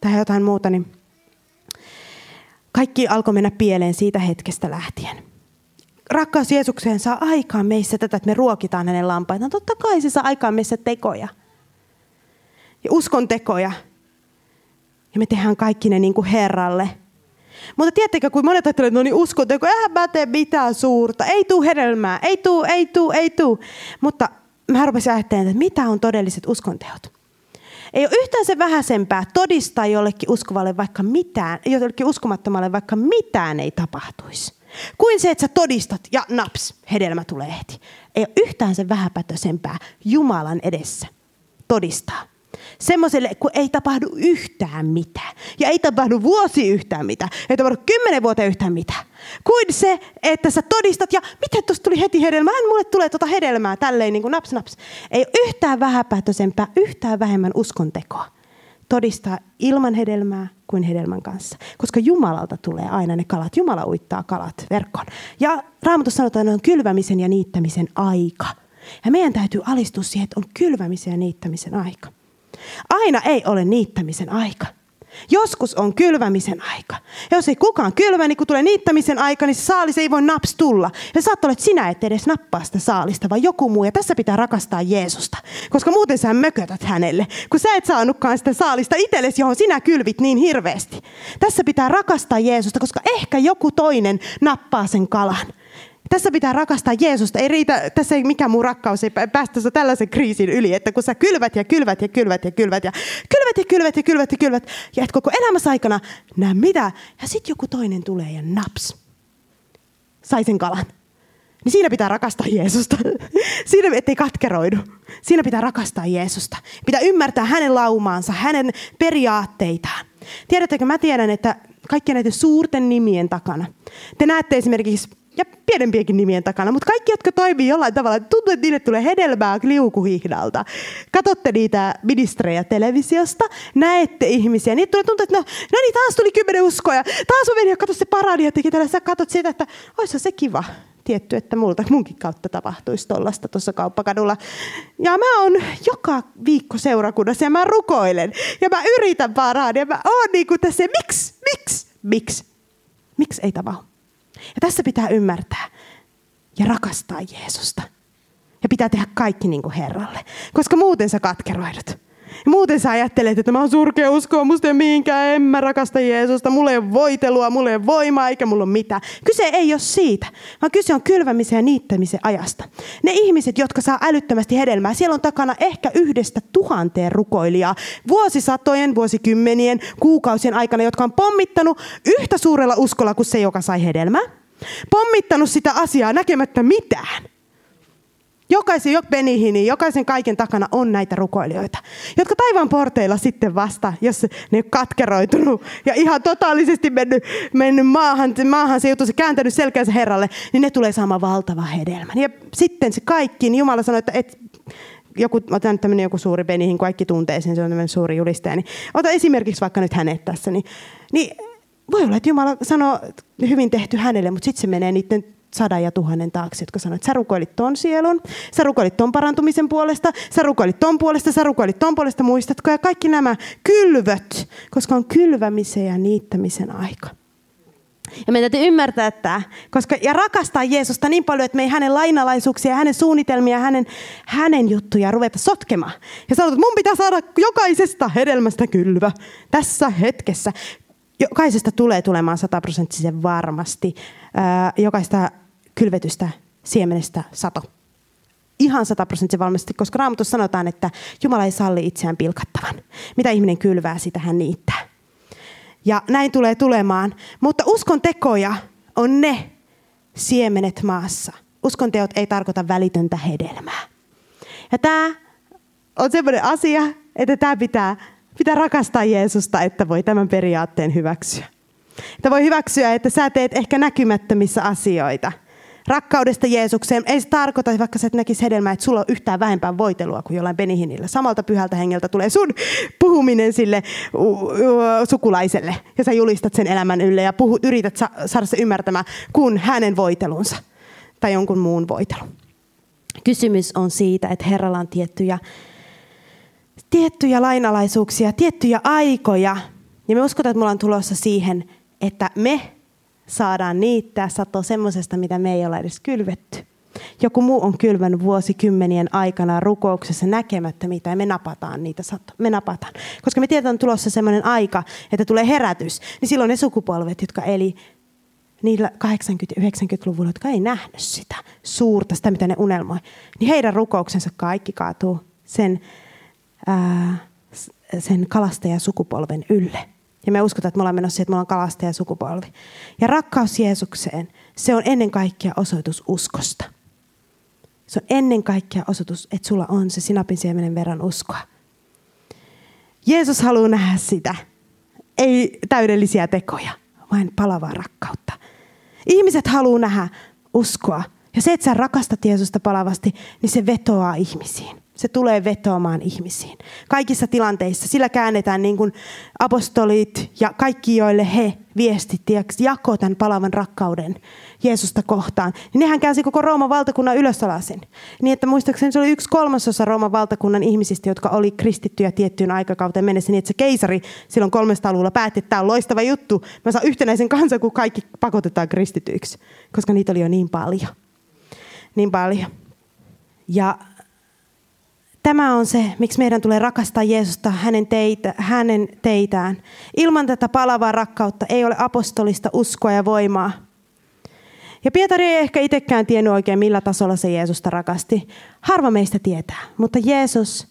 [0.00, 0.95] Tai jotain muuta, niin
[2.76, 5.16] kaikki alkoi mennä pieleen siitä hetkestä lähtien.
[6.10, 9.50] Rakkaus Jeesukseen saa aikaan meissä tätä, että me ruokitaan hänen lampaitaan.
[9.50, 11.28] Totta kai se saa aikaan meissä tekoja.
[12.84, 13.72] Ja uskon tekoja.
[15.14, 16.88] Ja me tehdään kaikki ne niin kuin Herralle.
[17.76, 21.24] Mutta tiedättekö, kun monet ajattelevat, että no niin uskon teko, eihän mä tee mitään suurta.
[21.24, 23.58] Ei tuu hedelmää, ei tuu, ei tuu, ei tuu.
[24.00, 24.28] Mutta
[24.72, 27.15] mä rupesin ajattelemaan, että mitä on todelliset uskonteot.
[27.94, 33.70] Ei ole yhtään se vähäisempää todistaa jollekin uskovalle vaikka mitään, jollekin uskomattomalle vaikka mitään ei
[33.70, 34.54] tapahtuisi.
[34.98, 37.80] Kuin se, että sä todistat ja naps, hedelmä tulee heti.
[38.14, 41.06] Ei ole yhtään se vähäpätösempää Jumalan edessä
[41.68, 42.35] todistaa.
[42.80, 45.32] Semmoiselle, kun ei tapahdu yhtään mitään.
[45.58, 47.30] Ja ei tapahdu vuosi yhtään mitään.
[47.50, 49.04] Ei tapahdu kymmenen vuotta yhtään mitään.
[49.44, 52.54] Kuin se, että sä todistat, ja miten tuosta tuli heti hedelmää?
[52.54, 54.76] Hän mulle tulee tuota hedelmää tälleen niin kuin naps naps.
[55.10, 58.26] Ei yhtään vähäpäätöisempää, yhtään vähemmän uskontekoa.
[58.88, 61.58] Todistaa ilman hedelmää kuin hedelmän kanssa.
[61.78, 63.56] Koska Jumalalta tulee aina ne kalat.
[63.56, 65.06] Jumala uittaa kalat verkkoon.
[65.40, 68.46] Ja Raamatussa sanotaan, että on kylvämisen ja niittämisen aika.
[69.04, 72.12] Ja meidän täytyy alistua siihen, että on kylvämisen ja niittämisen aika.
[72.90, 74.66] Aina ei ole niittämisen aika.
[75.30, 76.96] Joskus on kylvämisen aika.
[77.30, 80.22] Ja jos ei kukaan kylvä, niin kun tulee niittämisen aika, niin se saalis ei voi
[80.22, 80.90] naps tulla.
[81.14, 83.84] Ja saattaa olla, että sinä et edes nappaa sitä saalista, vaan joku muu.
[83.84, 85.38] Ja tässä pitää rakastaa Jeesusta.
[85.70, 87.26] Koska muuten sä mökötät hänelle.
[87.50, 91.00] Kun sä et saanutkaan sitä saalista itsellesi, johon sinä kylvit niin hirveästi.
[91.40, 95.46] Tässä pitää rakastaa Jeesusta, koska ehkä joku toinen nappaa sen kalan.
[96.08, 97.38] Tässä pitää rakastaa Jeesusta.
[97.38, 101.14] Ei riitä, tässä ei mikään muu rakkaus ei päästä tällaisen kriisin yli, että kun sä
[101.14, 102.92] kylvät ja kylvät ja kylvät ja kylvät ja
[103.28, 104.66] kylvät ja kylvät ja kylvät ja kylvät
[104.96, 106.00] ja et koko elämässä aikana
[106.36, 106.92] näe mitä.
[107.22, 108.96] Ja sitten joku toinen tulee ja naps.
[110.22, 110.86] Sai sen kalan.
[111.64, 112.96] Niin siinä pitää rakastaa Jeesusta.
[113.66, 114.76] Siinä ettei katkeroidu.
[115.22, 116.56] Siinä pitää rakastaa Jeesusta.
[116.86, 120.06] Pitää ymmärtää hänen laumaansa, hänen periaatteitaan.
[120.48, 121.56] Tiedättekö, mä tiedän, että
[121.88, 123.66] kaikkien näiden suurten nimien takana.
[124.18, 128.64] Te näette esimerkiksi ja pienempiäkin nimien takana, mutta kaikki, jotka toimii jollain tavalla, tuntuu, että
[128.64, 130.64] niille tulee hedelmää liukuhihnalta.
[131.12, 136.32] Katotte niitä ministrejä televisiosta, näette ihmisiä, niitä tulee tuntuu, että no, no niin, taas tuli
[136.32, 139.66] kymmenen uskoja, taas ja katso se parani ja teki tällä, sä katsot sitä, että
[139.98, 140.64] olisi se kiva
[141.04, 144.36] tietty, että multa munkin kautta tapahtuisi tollasta tuossa kauppakadulla.
[144.98, 145.52] Ja mä oon
[145.86, 150.60] joka viikko seurakunnassa ja mä rukoilen ja mä yritän parhaan ja mä oon niin kuin
[150.60, 152.44] tässä, miksi, miksi, miksi?
[153.16, 153.95] Miksi ei tavahdu?
[154.36, 155.70] Ja tässä pitää ymmärtää
[156.58, 157.82] ja rakastaa Jeesusta.
[158.62, 160.24] Ja pitää tehdä kaikki niin kuin Herralle.
[160.54, 162.05] Koska muuten sä katkeroidut.
[162.44, 166.00] Ja muuten sä ajattelet, että mä oon surkea uskoa, musta ei mihinkään, en mä rakasta
[166.00, 169.00] Jeesusta, mulla ei ole voitelua, mulla ei ole voimaa eikä mulla ole mitään.
[169.24, 170.26] Kyse ei ole siitä,
[170.62, 172.64] vaan kyse on kylvämisen ja niittämisen ajasta.
[173.02, 177.74] Ne ihmiset, jotka saa älyttömästi hedelmää, siellä on takana ehkä yhdestä tuhanteen rukoilijaa
[178.08, 181.80] vuosisatojen, vuosikymmenien, kuukausien aikana, jotka on pommittanut
[182.20, 184.22] yhtä suurella uskolla kuin se, joka sai hedelmää.
[184.90, 187.35] Pommittanut sitä asiaa näkemättä mitään.
[188.50, 191.78] Jokaisen, jok Benihini, jokaisen kaiken takana on näitä rukoilijoita,
[192.16, 198.34] jotka taivaan porteilla sitten vasta, jos ne on katkeroitunut ja ihan totaalisesti mennyt, mennyt maahan,
[198.50, 202.18] maahan se juttu, se kääntänyt selkänsä Herralle, niin ne tulee saamaan valtava hedelmän.
[202.18, 204.38] Ja sitten se kaikki, niin Jumala sanoi, että et,
[205.16, 208.66] joku, otan tämmöinen joku suuri Benihin, kaikki tuntee sen, se on tämmöinen suuri julistaja, niin
[208.94, 210.64] ota esimerkiksi vaikka nyt hänet tässä, niin,
[211.12, 211.36] niin
[211.92, 212.98] voi olla, että Jumala sanoo
[213.48, 217.06] hyvin tehty hänelle, mutta sitten se menee niiden sadan ja tuhannen taakse, jotka sanoivat, että
[217.06, 218.20] sä rukoilit ton sielun,
[218.56, 222.70] sä rukoilit ton parantumisen puolesta, sä rukoilit ton puolesta, sä rukoilit ton puolesta, muistatko?
[222.70, 227.08] Ja kaikki nämä kylvöt, koska on kylvämisen ja niittämisen aika.
[228.26, 231.94] Ja meidän täytyy ymmärtää tämä, koska, ja rakastaa Jeesusta niin paljon, että me ei hänen
[231.94, 233.86] lainalaisuuksia, hänen suunnitelmia, hänen,
[234.26, 235.92] hänen juttuja ruveta sotkemaan.
[236.30, 239.12] Ja sanot, että mun pitää saada jokaisesta hedelmästä kylvä
[239.50, 240.52] tässä hetkessä.
[241.20, 243.94] Jokaisesta tulee tulemaan sataprosenttisen varmasti.
[244.76, 245.30] jokaista
[245.76, 246.28] kylvetystä
[246.64, 247.62] siemenestä sato.
[248.58, 250.90] Ihan sataprosenttisen varmasti, koska Raamatussa sanotaan, että
[251.22, 252.74] Jumala ei salli itseään pilkattavan.
[253.16, 254.88] Mitä ihminen kylvää, sitä hän niittää.
[255.84, 257.14] Ja näin tulee tulemaan.
[257.40, 258.54] Mutta uskon tekoja
[258.96, 259.50] on ne
[260.14, 261.32] siemenet maassa.
[261.62, 263.80] Uskon teot ei tarkoita välitöntä hedelmää.
[264.72, 265.14] Ja tämä
[265.98, 266.82] on sellainen asia,
[267.16, 267.96] että tämä pitää
[268.38, 271.44] Pitää rakastaa Jeesusta, että voi tämän periaatteen hyväksyä.
[272.16, 275.32] Että voi hyväksyä, että sä teet ehkä näkymättömissä asioita.
[275.88, 279.78] Rakkaudesta Jeesukseen ei se tarkoita, vaikka sä et näkisi hedelmää, että sulla on yhtään vähempää
[279.78, 281.06] voitelua kuin jollain Benihinillä.
[281.06, 282.48] Samalta pyhältä hengeltä tulee sun
[282.98, 283.82] puhuminen sille
[285.10, 285.76] sukulaiselle.
[285.98, 290.56] Ja sä julistat sen elämän ylle ja puhut, yrität saada se ymmärtämään kuin hänen voitelunsa
[291.20, 292.24] tai jonkun muun voitelu.
[293.24, 295.38] Kysymys on siitä, että Herralla on tiettyjä
[296.90, 299.56] tiettyjä lainalaisuuksia, tiettyjä aikoja.
[300.08, 301.64] Ja me uskotaan, että me ollaan tulossa siihen,
[302.00, 302.75] että me
[303.26, 306.66] saadaan niittää satoa semmoisesta, mitä me ei ole edes kylvetty.
[307.22, 312.32] Joku muu on kylvänyt vuosikymmenien aikana rukouksessa näkemättä mitä, me napataan niitä sato.
[312.38, 312.92] Me napataan.
[313.22, 317.42] Koska me tiedetään, että tulossa semmoinen aika, että tulee herätys, niin silloin ne sukupolvet, jotka
[317.42, 317.74] eli
[318.62, 322.98] niillä 80- 90-luvulla, jotka ei nähnyt sitä suurta, sitä mitä ne unelmoi,
[323.40, 325.80] niin heidän rukouksensa kaikki kaatuu sen
[326.66, 327.16] ää,
[327.98, 329.95] sen kalastajasukupolven ylle.
[330.26, 332.52] Ja me uskotaan, että me ollaan menossa että me ollaan kalastajasukupolvi.
[333.00, 336.64] Ja rakkaus Jeesukseen, se on ennen kaikkea osoitus uskosta.
[337.86, 341.38] Se on ennen kaikkea osoitus, että sulla on se sinapin siemenen verran uskoa.
[343.06, 344.34] Jeesus haluaa nähdä sitä.
[345.18, 346.70] Ei täydellisiä tekoja,
[347.12, 348.32] vaan palavaa rakkautta.
[349.06, 350.08] Ihmiset haluaa nähdä
[350.54, 351.02] uskoa.
[351.36, 354.85] Ja se, että sä rakastat Jeesusta palavasti, niin se vetoaa ihmisiin.
[354.96, 356.58] Se tulee vetoamaan ihmisiin.
[356.88, 357.88] Kaikissa tilanteissa.
[357.88, 358.92] Sillä käännetään niin kuin
[359.38, 364.14] apostolit ja kaikki, joille he viestitti ja jakoi tämän palavan rakkauden
[364.62, 365.52] Jeesusta kohtaan.
[365.72, 367.80] Niin nehän käänsi koko Rooman valtakunnan ylösalasin.
[368.22, 373.04] Niin että muistaakseni se oli yksi kolmasosa Rooman valtakunnan ihmisistä, jotka oli kristittyjä tiettyyn aikakauteen
[373.04, 373.32] mennessä.
[373.32, 376.42] Niin että se keisari silloin 300-luvulla päätti, että tämä on loistava juttu.
[376.64, 379.38] Mä saan yhtenäisen kansan, kun kaikki pakotetaan kristityiksi.
[379.72, 380.90] Koska niitä oli jo niin paljon.
[381.94, 382.50] Niin paljon.
[383.48, 383.78] Ja
[385.26, 389.62] Tämä on se, miksi meidän tulee rakastaa Jeesusta hänen, teitä, hänen teitään.
[389.96, 393.52] Ilman tätä palavaa rakkautta ei ole apostolista uskoa ja voimaa.
[394.84, 398.28] Ja Pietari ei ehkä itsekään tiennyt oikein, millä tasolla se Jeesusta rakasti.
[398.60, 400.66] Harva meistä tietää, mutta Jeesus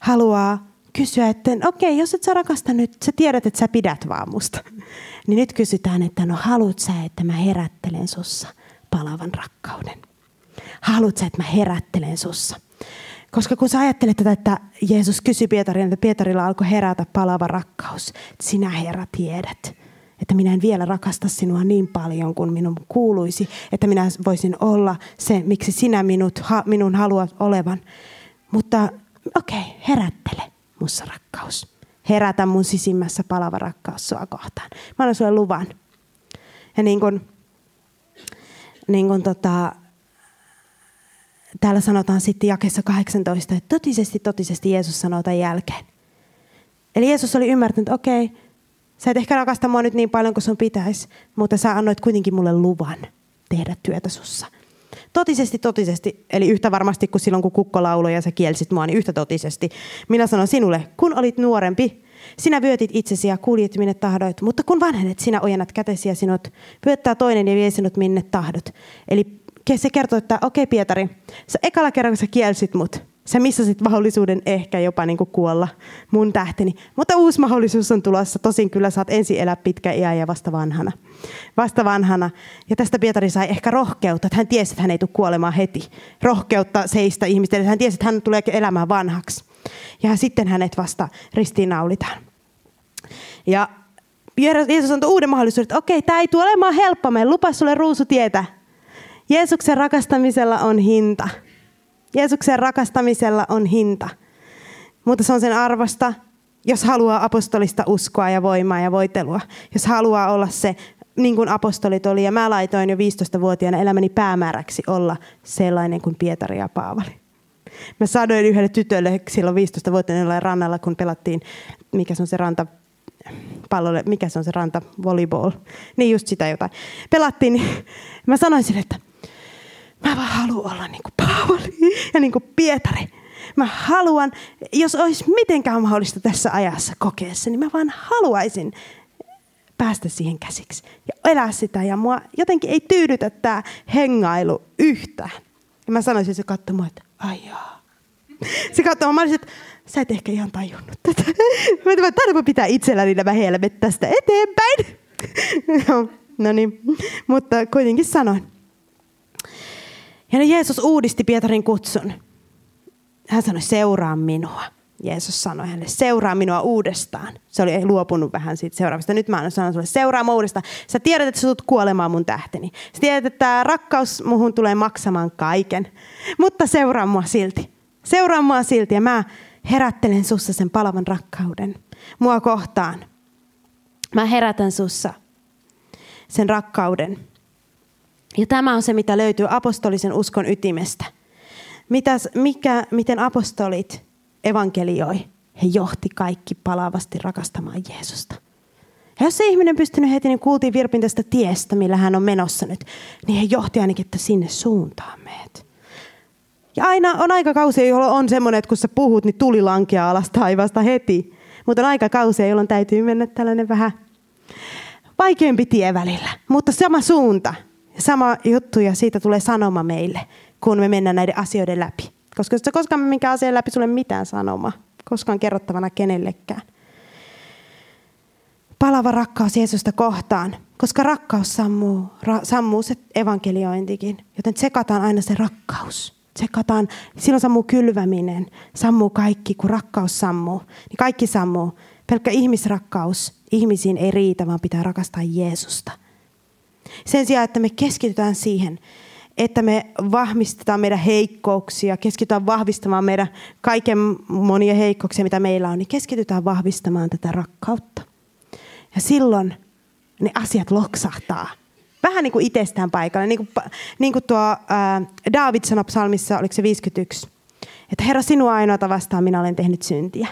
[0.00, 4.08] haluaa kysyä, että okei, okay, jos et sä rakasta nyt, sä tiedät, että sä pidät
[4.08, 4.60] vaan musta.
[5.26, 8.48] Niin nyt kysytään, että no haluat sä, että mä herättelen sussa
[8.90, 10.02] palavan rakkauden?
[10.80, 12.69] Haluat sä, että mä herättelen sussa?
[13.30, 14.58] Koska kun sä ajattelet tätä, että
[14.88, 18.08] Jeesus kysyi Pietarin, että Pietarilla alkoi herätä palava rakkaus.
[18.08, 19.76] Että sinä Herra tiedät,
[20.22, 23.48] että minä en vielä rakasta sinua niin paljon kuin minun kuuluisi.
[23.72, 27.80] Että minä voisin olla se, miksi sinä minut, ha, minun haluat olevan.
[28.50, 28.88] Mutta
[29.34, 31.74] okei, okay, herättele mussa rakkaus.
[32.08, 34.70] Herätä mun sisimmässä palava rakkaus sua kohtaan.
[34.72, 35.66] Mä annan sulle luvan.
[36.76, 37.28] Ja niin kuin,
[38.88, 39.72] niin kuin tota,
[41.60, 45.84] täällä sanotaan sitten jakessa 18, että totisesti, totisesti Jeesus sanoo tämän jälkeen.
[46.96, 48.30] Eli Jeesus oli ymmärtänyt, että okei,
[49.00, 52.34] Sä et ehkä rakasta mua nyt niin paljon kuin sun pitäisi, mutta sä annoit kuitenkin
[52.34, 52.98] mulle luvan
[53.48, 54.46] tehdä työtä sussa.
[55.12, 58.98] Totisesti, totisesti, eli yhtä varmasti kuin silloin kun kukko lauloi ja sä kielsit mua, niin
[58.98, 59.68] yhtä totisesti.
[60.08, 62.04] Minä sanon sinulle, kun olit nuorempi,
[62.38, 66.48] sinä vyötit itsesi ja kuljet minne tahdoit, mutta kun vanhenet, sinä ojennat kätesi ja sinut
[66.80, 68.64] pyöttää toinen ja vie sinut minne tahdot.
[69.08, 69.39] Eli
[69.78, 71.08] se kertoo, että okei okay, Pietari,
[71.46, 75.68] sä ekalla kerran kun sä kielsit mut, sä missasit mahdollisuuden ehkä jopa niin kuin kuolla
[76.10, 76.74] mun tähteni.
[76.96, 78.38] Mutta uusi mahdollisuus on tulossa.
[78.38, 80.92] Tosin kyllä saat ensin elää pitkä iä ja vasta vanhana.
[81.56, 82.30] Vasta vanhana.
[82.70, 85.88] Ja tästä Pietari sai ehkä rohkeutta, että hän tiesi, että hän ei tule kuolemaan heti.
[86.22, 87.64] Rohkeutta seistä ihmisten.
[87.64, 89.44] Hän tiesi, että hän tulee elämään vanhaksi.
[90.02, 92.22] Ja sitten hänet vasta ristiinnaulitaan.
[93.46, 93.68] Ja
[94.68, 97.10] Jeesus antoi uuden mahdollisuuden, että okei, tämä ei tule olemaan helppo.
[97.10, 98.44] Me lupas sulle ruusutietä.
[99.30, 101.28] Jeesuksen rakastamisella on hinta.
[102.14, 104.08] Jeesuksen rakastamisella on hinta.
[105.04, 106.14] Mutta se on sen arvosta,
[106.66, 109.40] jos haluaa apostolista uskoa ja voimaa ja voitelua.
[109.74, 110.76] Jos haluaa olla se,
[111.16, 112.24] niin kuin apostolit oli.
[112.24, 117.20] Ja mä laitoin jo 15-vuotiaana elämäni päämääräksi olla sellainen kuin Pietari ja Paavali.
[118.00, 121.40] Mä sadoin yhdelle tytölle silloin 15-vuotiaana rannalla, kun pelattiin,
[121.92, 122.66] mikä se on se ranta,
[123.70, 125.50] pallolle, mikä se on se ranta, volleyball.
[125.96, 126.70] Niin just sitä jotain.
[127.10, 127.68] Pelattiin, niin
[128.26, 129.09] mä sanoin sille, että
[130.04, 131.74] Mä vaan haluan olla niin kuin Paavali
[132.14, 133.06] ja niin kuin Pietari.
[133.56, 134.32] Mä haluan,
[134.72, 138.72] jos olisi mitenkään mahdollista tässä ajassa kokeessa, niin mä vaan haluaisin
[139.78, 141.82] päästä siihen käsiksi ja elää sitä.
[141.82, 143.62] Ja mua jotenkin ei tyydytä tämä
[143.94, 145.30] hengailu yhtään.
[145.86, 147.82] Ja mä sanoisin se katsoi mua, että ai jaa.
[148.72, 149.46] Se katsoi, mä olisin, että
[149.86, 151.22] sä et ehkä ihan tajunnut tätä.
[151.84, 154.98] Mä tarvitsen pitää itselläni nämä helmet tästä eteenpäin.
[156.38, 156.80] no niin,
[157.26, 158.59] mutta kuitenkin sanoin.
[160.32, 162.12] Ja niin Jeesus uudisti Pietarin kutsun.
[163.28, 164.62] Hän sanoi, seuraa minua.
[165.02, 167.34] Jeesus sanoi hänelle, seuraa minua uudestaan.
[167.48, 169.14] Se oli luopunut vähän siitä seuraavasta.
[169.14, 170.62] Nyt mä sanon sulle, seuraa minua uudestaan.
[170.86, 172.70] Sä tiedät, että sä tulet kuolemaan mun tähteni.
[172.92, 175.88] Sä tiedät, että tämä rakkaus muhun tulee maksamaan kaiken.
[176.38, 177.70] Mutta seuraa mua silti.
[178.04, 179.24] Seuraa mua silti ja mä
[179.70, 181.74] herättelen sussa sen palavan rakkauden.
[182.18, 183.04] Mua kohtaan.
[184.14, 185.14] Mä herätän sussa
[186.28, 187.29] sen rakkauden
[188.38, 191.04] ja tämä on se, mitä löytyy apostolisen uskon ytimestä.
[191.88, 194.04] Mitäs, mikä, miten apostolit
[194.44, 195.16] evankelioi?
[195.62, 198.34] He johti kaikki palavasti rakastamaan Jeesusta.
[199.20, 202.66] Ja jos se ihminen pystynyt heti, niin kuultiin Virpin tästä tiestä, millä hän on menossa
[202.66, 202.84] nyt,
[203.26, 205.66] niin he johti ainakin, että sinne suuntaan meet.
[206.76, 210.10] Ja aina on aika kausia, jolloin on semmoinen, että kun sä puhut, niin tuli lankeaa
[210.10, 211.32] alas taivaasta heti.
[211.66, 213.92] Mutta on aika kausia, jolloin täytyy mennä tällainen vähän
[215.18, 216.28] vaikeampi tie välillä.
[216.48, 217.54] Mutta sama suunta,
[217.98, 220.20] sama juttu ja siitä tulee sanoma meille,
[220.60, 222.10] kun me mennään näiden asioiden läpi.
[222.36, 224.72] Koska jos koskaan minkä asian läpi sulle mitään sanoma,
[225.04, 226.62] koskaan kerrottavana kenellekään.
[228.78, 234.18] Palava rakkaus Jeesusta kohtaan, koska rakkaus sammuu, ra, sammuu se evankeliointikin.
[234.36, 236.20] Joten tsekataan aina se rakkaus.
[236.34, 240.58] Tsekataan, silloin sammuu kylväminen, sammuu kaikki, kun rakkaus sammuu.
[240.58, 241.78] Niin kaikki sammuu.
[242.06, 245.92] Pelkkä ihmisrakkaus ihmisiin ei riitä, vaan pitää rakastaa Jeesusta.
[247.06, 248.78] Sen sijaan, että me keskitytään siihen,
[249.38, 253.28] että me vahvistetaan meidän heikkouksia, keskitytään vahvistamaan meidän
[253.60, 258.02] kaiken monia heikkouksia, mitä meillä on, niin keskitytään vahvistamaan tätä rakkautta.
[258.94, 259.54] Ja silloin
[260.20, 261.50] ne asiat loksahtaa.
[262.02, 263.26] Vähän niin kuin itsestään paikalle.
[263.26, 263.48] Niin kuin,
[263.98, 264.56] niin kuin tuo
[265.32, 267.28] David sanoi psalmissa, oliko se 51,
[267.92, 270.28] että Herra sinua ainoata vastaan minä olen tehnyt syntiä.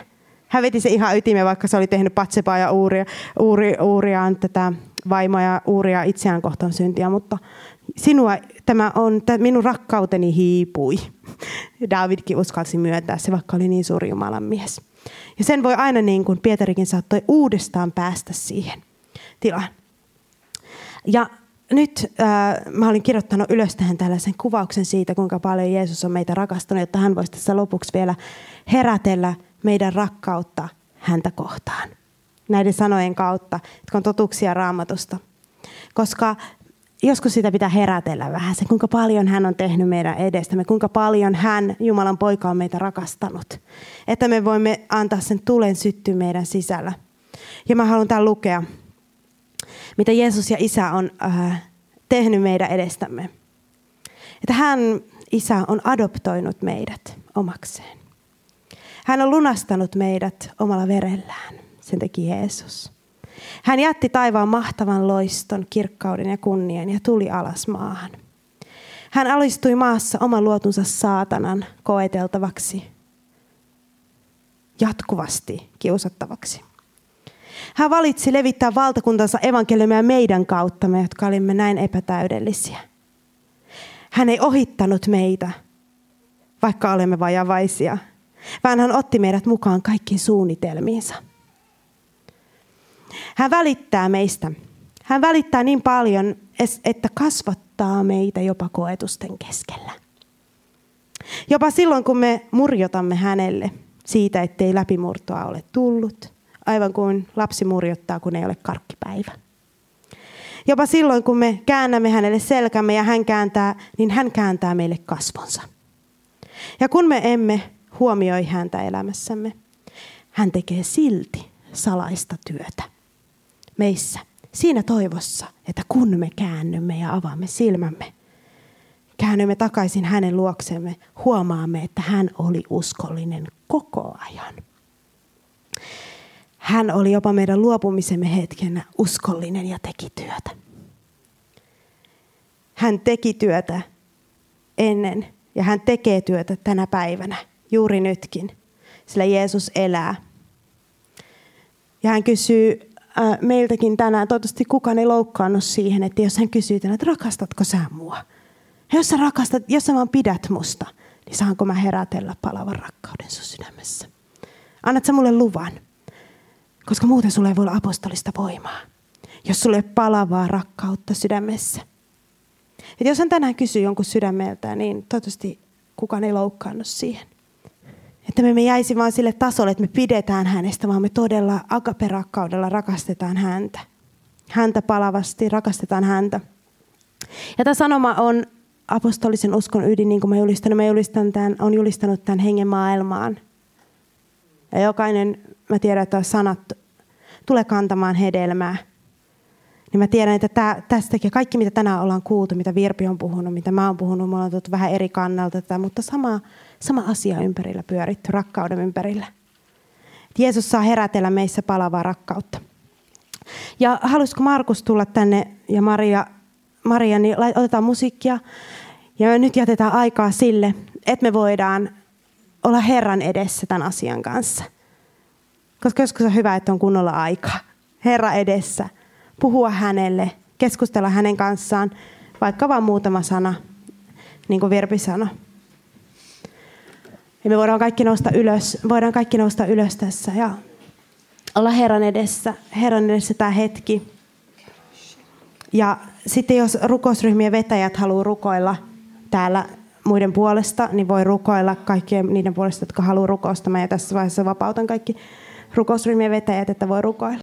[0.48, 3.04] Hän veti se ihan ytimeen, vaikka se oli tehnyt Patsepaa ja Uuria,
[3.40, 4.72] Uuri, Uuriaan tätä
[5.08, 7.38] vaimoa ja Uuria itseään kohtaan syntiä, mutta
[7.96, 8.36] sinua,
[8.66, 10.96] tämä on, minun rakkauteni hiipui.
[11.90, 14.80] Davidkin uskalsi myöntää se, vaikka oli niin suuri Jumalan mies.
[15.38, 18.82] Ja sen voi aina niin kuin Pietarikin saattoi uudestaan päästä siihen
[19.40, 19.68] tilaan.
[21.06, 21.26] Ja
[21.70, 26.34] nyt äh, mä olin kirjoittanut ylös tähän tällaisen kuvauksen siitä, kuinka paljon Jeesus on meitä
[26.34, 28.14] rakastanut, jotta hän voisi tässä lopuksi vielä
[28.72, 31.88] herätellä meidän rakkautta häntä kohtaan
[32.48, 35.18] näiden sanojen kautta, jotka on totuuksia raamatusta.
[35.94, 36.36] Koska
[37.02, 41.34] joskus sitä pitää herätellä vähän, se kuinka paljon hän on tehnyt meidän edestämme, kuinka paljon
[41.34, 43.60] hän, Jumalan poika, on meitä rakastanut.
[44.08, 46.92] Että me voimme antaa sen tulen syttyä meidän sisällä.
[47.68, 48.62] Ja mä haluan tämän lukea,
[49.98, 51.62] mitä Jeesus ja Isä on äh,
[52.08, 53.30] tehnyt meidän edestämme.
[54.34, 54.78] Että hän,
[55.32, 57.98] Isä, on adoptoinut meidät omakseen.
[59.04, 61.67] Hän on lunastanut meidät omalla verellään.
[61.88, 62.92] Sen teki Jeesus.
[63.64, 68.10] Hän jätti taivaan mahtavan loiston, kirkkauden ja kunnian ja tuli alas maahan.
[69.10, 72.84] Hän alistui maassa oman luotunsa saatanan koeteltavaksi,
[74.80, 76.60] jatkuvasti kiusattavaksi.
[77.74, 82.78] Hän valitsi levittää valtakuntansa evankeliumia meidän kauttamme, jotka olimme näin epätäydellisiä.
[84.10, 85.50] Hän ei ohittanut meitä,
[86.62, 87.98] vaikka olemme vajavaisia,
[88.64, 91.27] vaan hän otti meidät mukaan kaikkiin suunnitelmiinsa.
[93.36, 94.52] Hän välittää meistä.
[95.04, 96.34] Hän välittää niin paljon,
[96.84, 99.92] että kasvattaa meitä jopa koetusten keskellä.
[101.50, 103.70] Jopa silloin, kun me murjotamme hänelle
[104.06, 106.32] siitä, ettei läpimurtoa ole tullut,
[106.66, 109.32] aivan kuin lapsi murjottaa, kun ei ole karkkipäivä.
[110.66, 115.62] Jopa silloin, kun me käännämme hänelle selkämme ja hän kääntää, niin hän kääntää meille kasvonsa.
[116.80, 119.52] Ja kun me emme huomioi häntä elämässämme,
[120.30, 122.97] hän tekee silti salaista työtä
[123.78, 124.20] meissä.
[124.52, 128.12] Siinä toivossa, että kun me käännymme ja avaamme silmämme,
[129.18, 134.54] käännymme takaisin hänen luoksemme, huomaamme, että hän oli uskollinen koko ajan.
[136.58, 140.50] Hän oli jopa meidän luopumisemme hetkenä uskollinen ja teki työtä.
[142.74, 143.80] Hän teki työtä
[144.78, 147.36] ennen ja hän tekee työtä tänä päivänä,
[147.70, 148.50] juuri nytkin,
[149.06, 150.14] sillä Jeesus elää.
[152.02, 152.87] Ja hän kysyy
[153.20, 157.64] äh, meiltäkin tänään, toivottavasti kukaan ei loukkaannut siihen, että jos hän kysyy tänään, että rakastatko
[157.64, 158.16] sä mua?
[158.92, 160.86] Ja jos sä rakastat, jos sä vaan pidät musta,
[161.26, 164.08] niin saanko mä herätellä palavan rakkauden sun sydämessä?
[164.82, 165.72] Annat sä mulle luvan?
[166.86, 168.78] Koska muuten sulle ei voi olla apostolista voimaa,
[169.44, 171.82] jos sulle ei palavaa rakkautta sydämessä.
[173.00, 175.60] Et jos hän tänään kysyy jonkun sydämeltään, niin toivottavasti
[175.96, 177.27] kukaan ei loukkaannut siihen.
[178.28, 182.68] Että me emme jäisi vaan sille tasolle, että me pidetään hänestä, vaan me todella agaperakkaudella
[182.68, 183.80] rakastetaan häntä.
[184.50, 186.40] Häntä palavasti, rakastetaan häntä.
[187.58, 188.44] Ja tämä sanoma on
[188.88, 190.76] apostolisen uskon ydin, niin kuin mä julistan.
[190.76, 193.38] Mä julistan tämän, on julistanut tämän hengen maailmaan.
[194.72, 196.72] Ja jokainen, mä tiedän, että sanat
[197.46, 198.76] tulee kantamaan hedelmää.
[199.92, 203.54] Niin mä tiedän, että tää, tästäkin kaikki, mitä tänään ollaan kuultu, mitä Virpi on puhunut,
[203.54, 206.40] mitä mä oon puhunut, me ollaan tullut vähän eri kannalta tätä, mutta sama,
[206.80, 209.26] sama asia ympärillä pyöritty, rakkauden ympärillä.
[210.30, 212.60] Et Jeesus saa herätellä meissä palavaa rakkautta.
[213.80, 216.26] Ja haluaisiko Markus tulla tänne ja Maria,
[216.84, 218.38] Maria niin otetaan musiikkia
[219.18, 220.74] ja nyt jätetään aikaa sille,
[221.06, 221.90] että me voidaan
[222.64, 224.64] olla Herran edessä tämän asian kanssa.
[225.82, 227.58] Koska joskus on hyvä, että on kunnolla aikaa.
[228.04, 228.88] Herra edessä.
[229.40, 231.90] Puhua hänelle, keskustella hänen kanssaan,
[232.40, 233.54] vaikka vain muutama sana,
[234.48, 235.28] niin kuin Virpi sanoi.
[237.44, 240.50] Ja me voidaan kaikki nousta ylös, voidaan kaikki nousta ylös tässä ja
[241.54, 244.12] olla Herran edessä, Herran edessä tämä hetki.
[245.72, 248.76] Ja sitten jos rukousryhmien vetäjät haluaa rukoilla
[249.30, 249.64] täällä
[250.04, 253.70] muiden puolesta, niin voi rukoilla kaikkien niiden puolesta, jotka haluaa rukousta.
[253.70, 255.16] Mä ja tässä vaiheessa vapautan kaikki
[255.74, 257.36] rukousryhmien vetäjät, että voi rukoilla.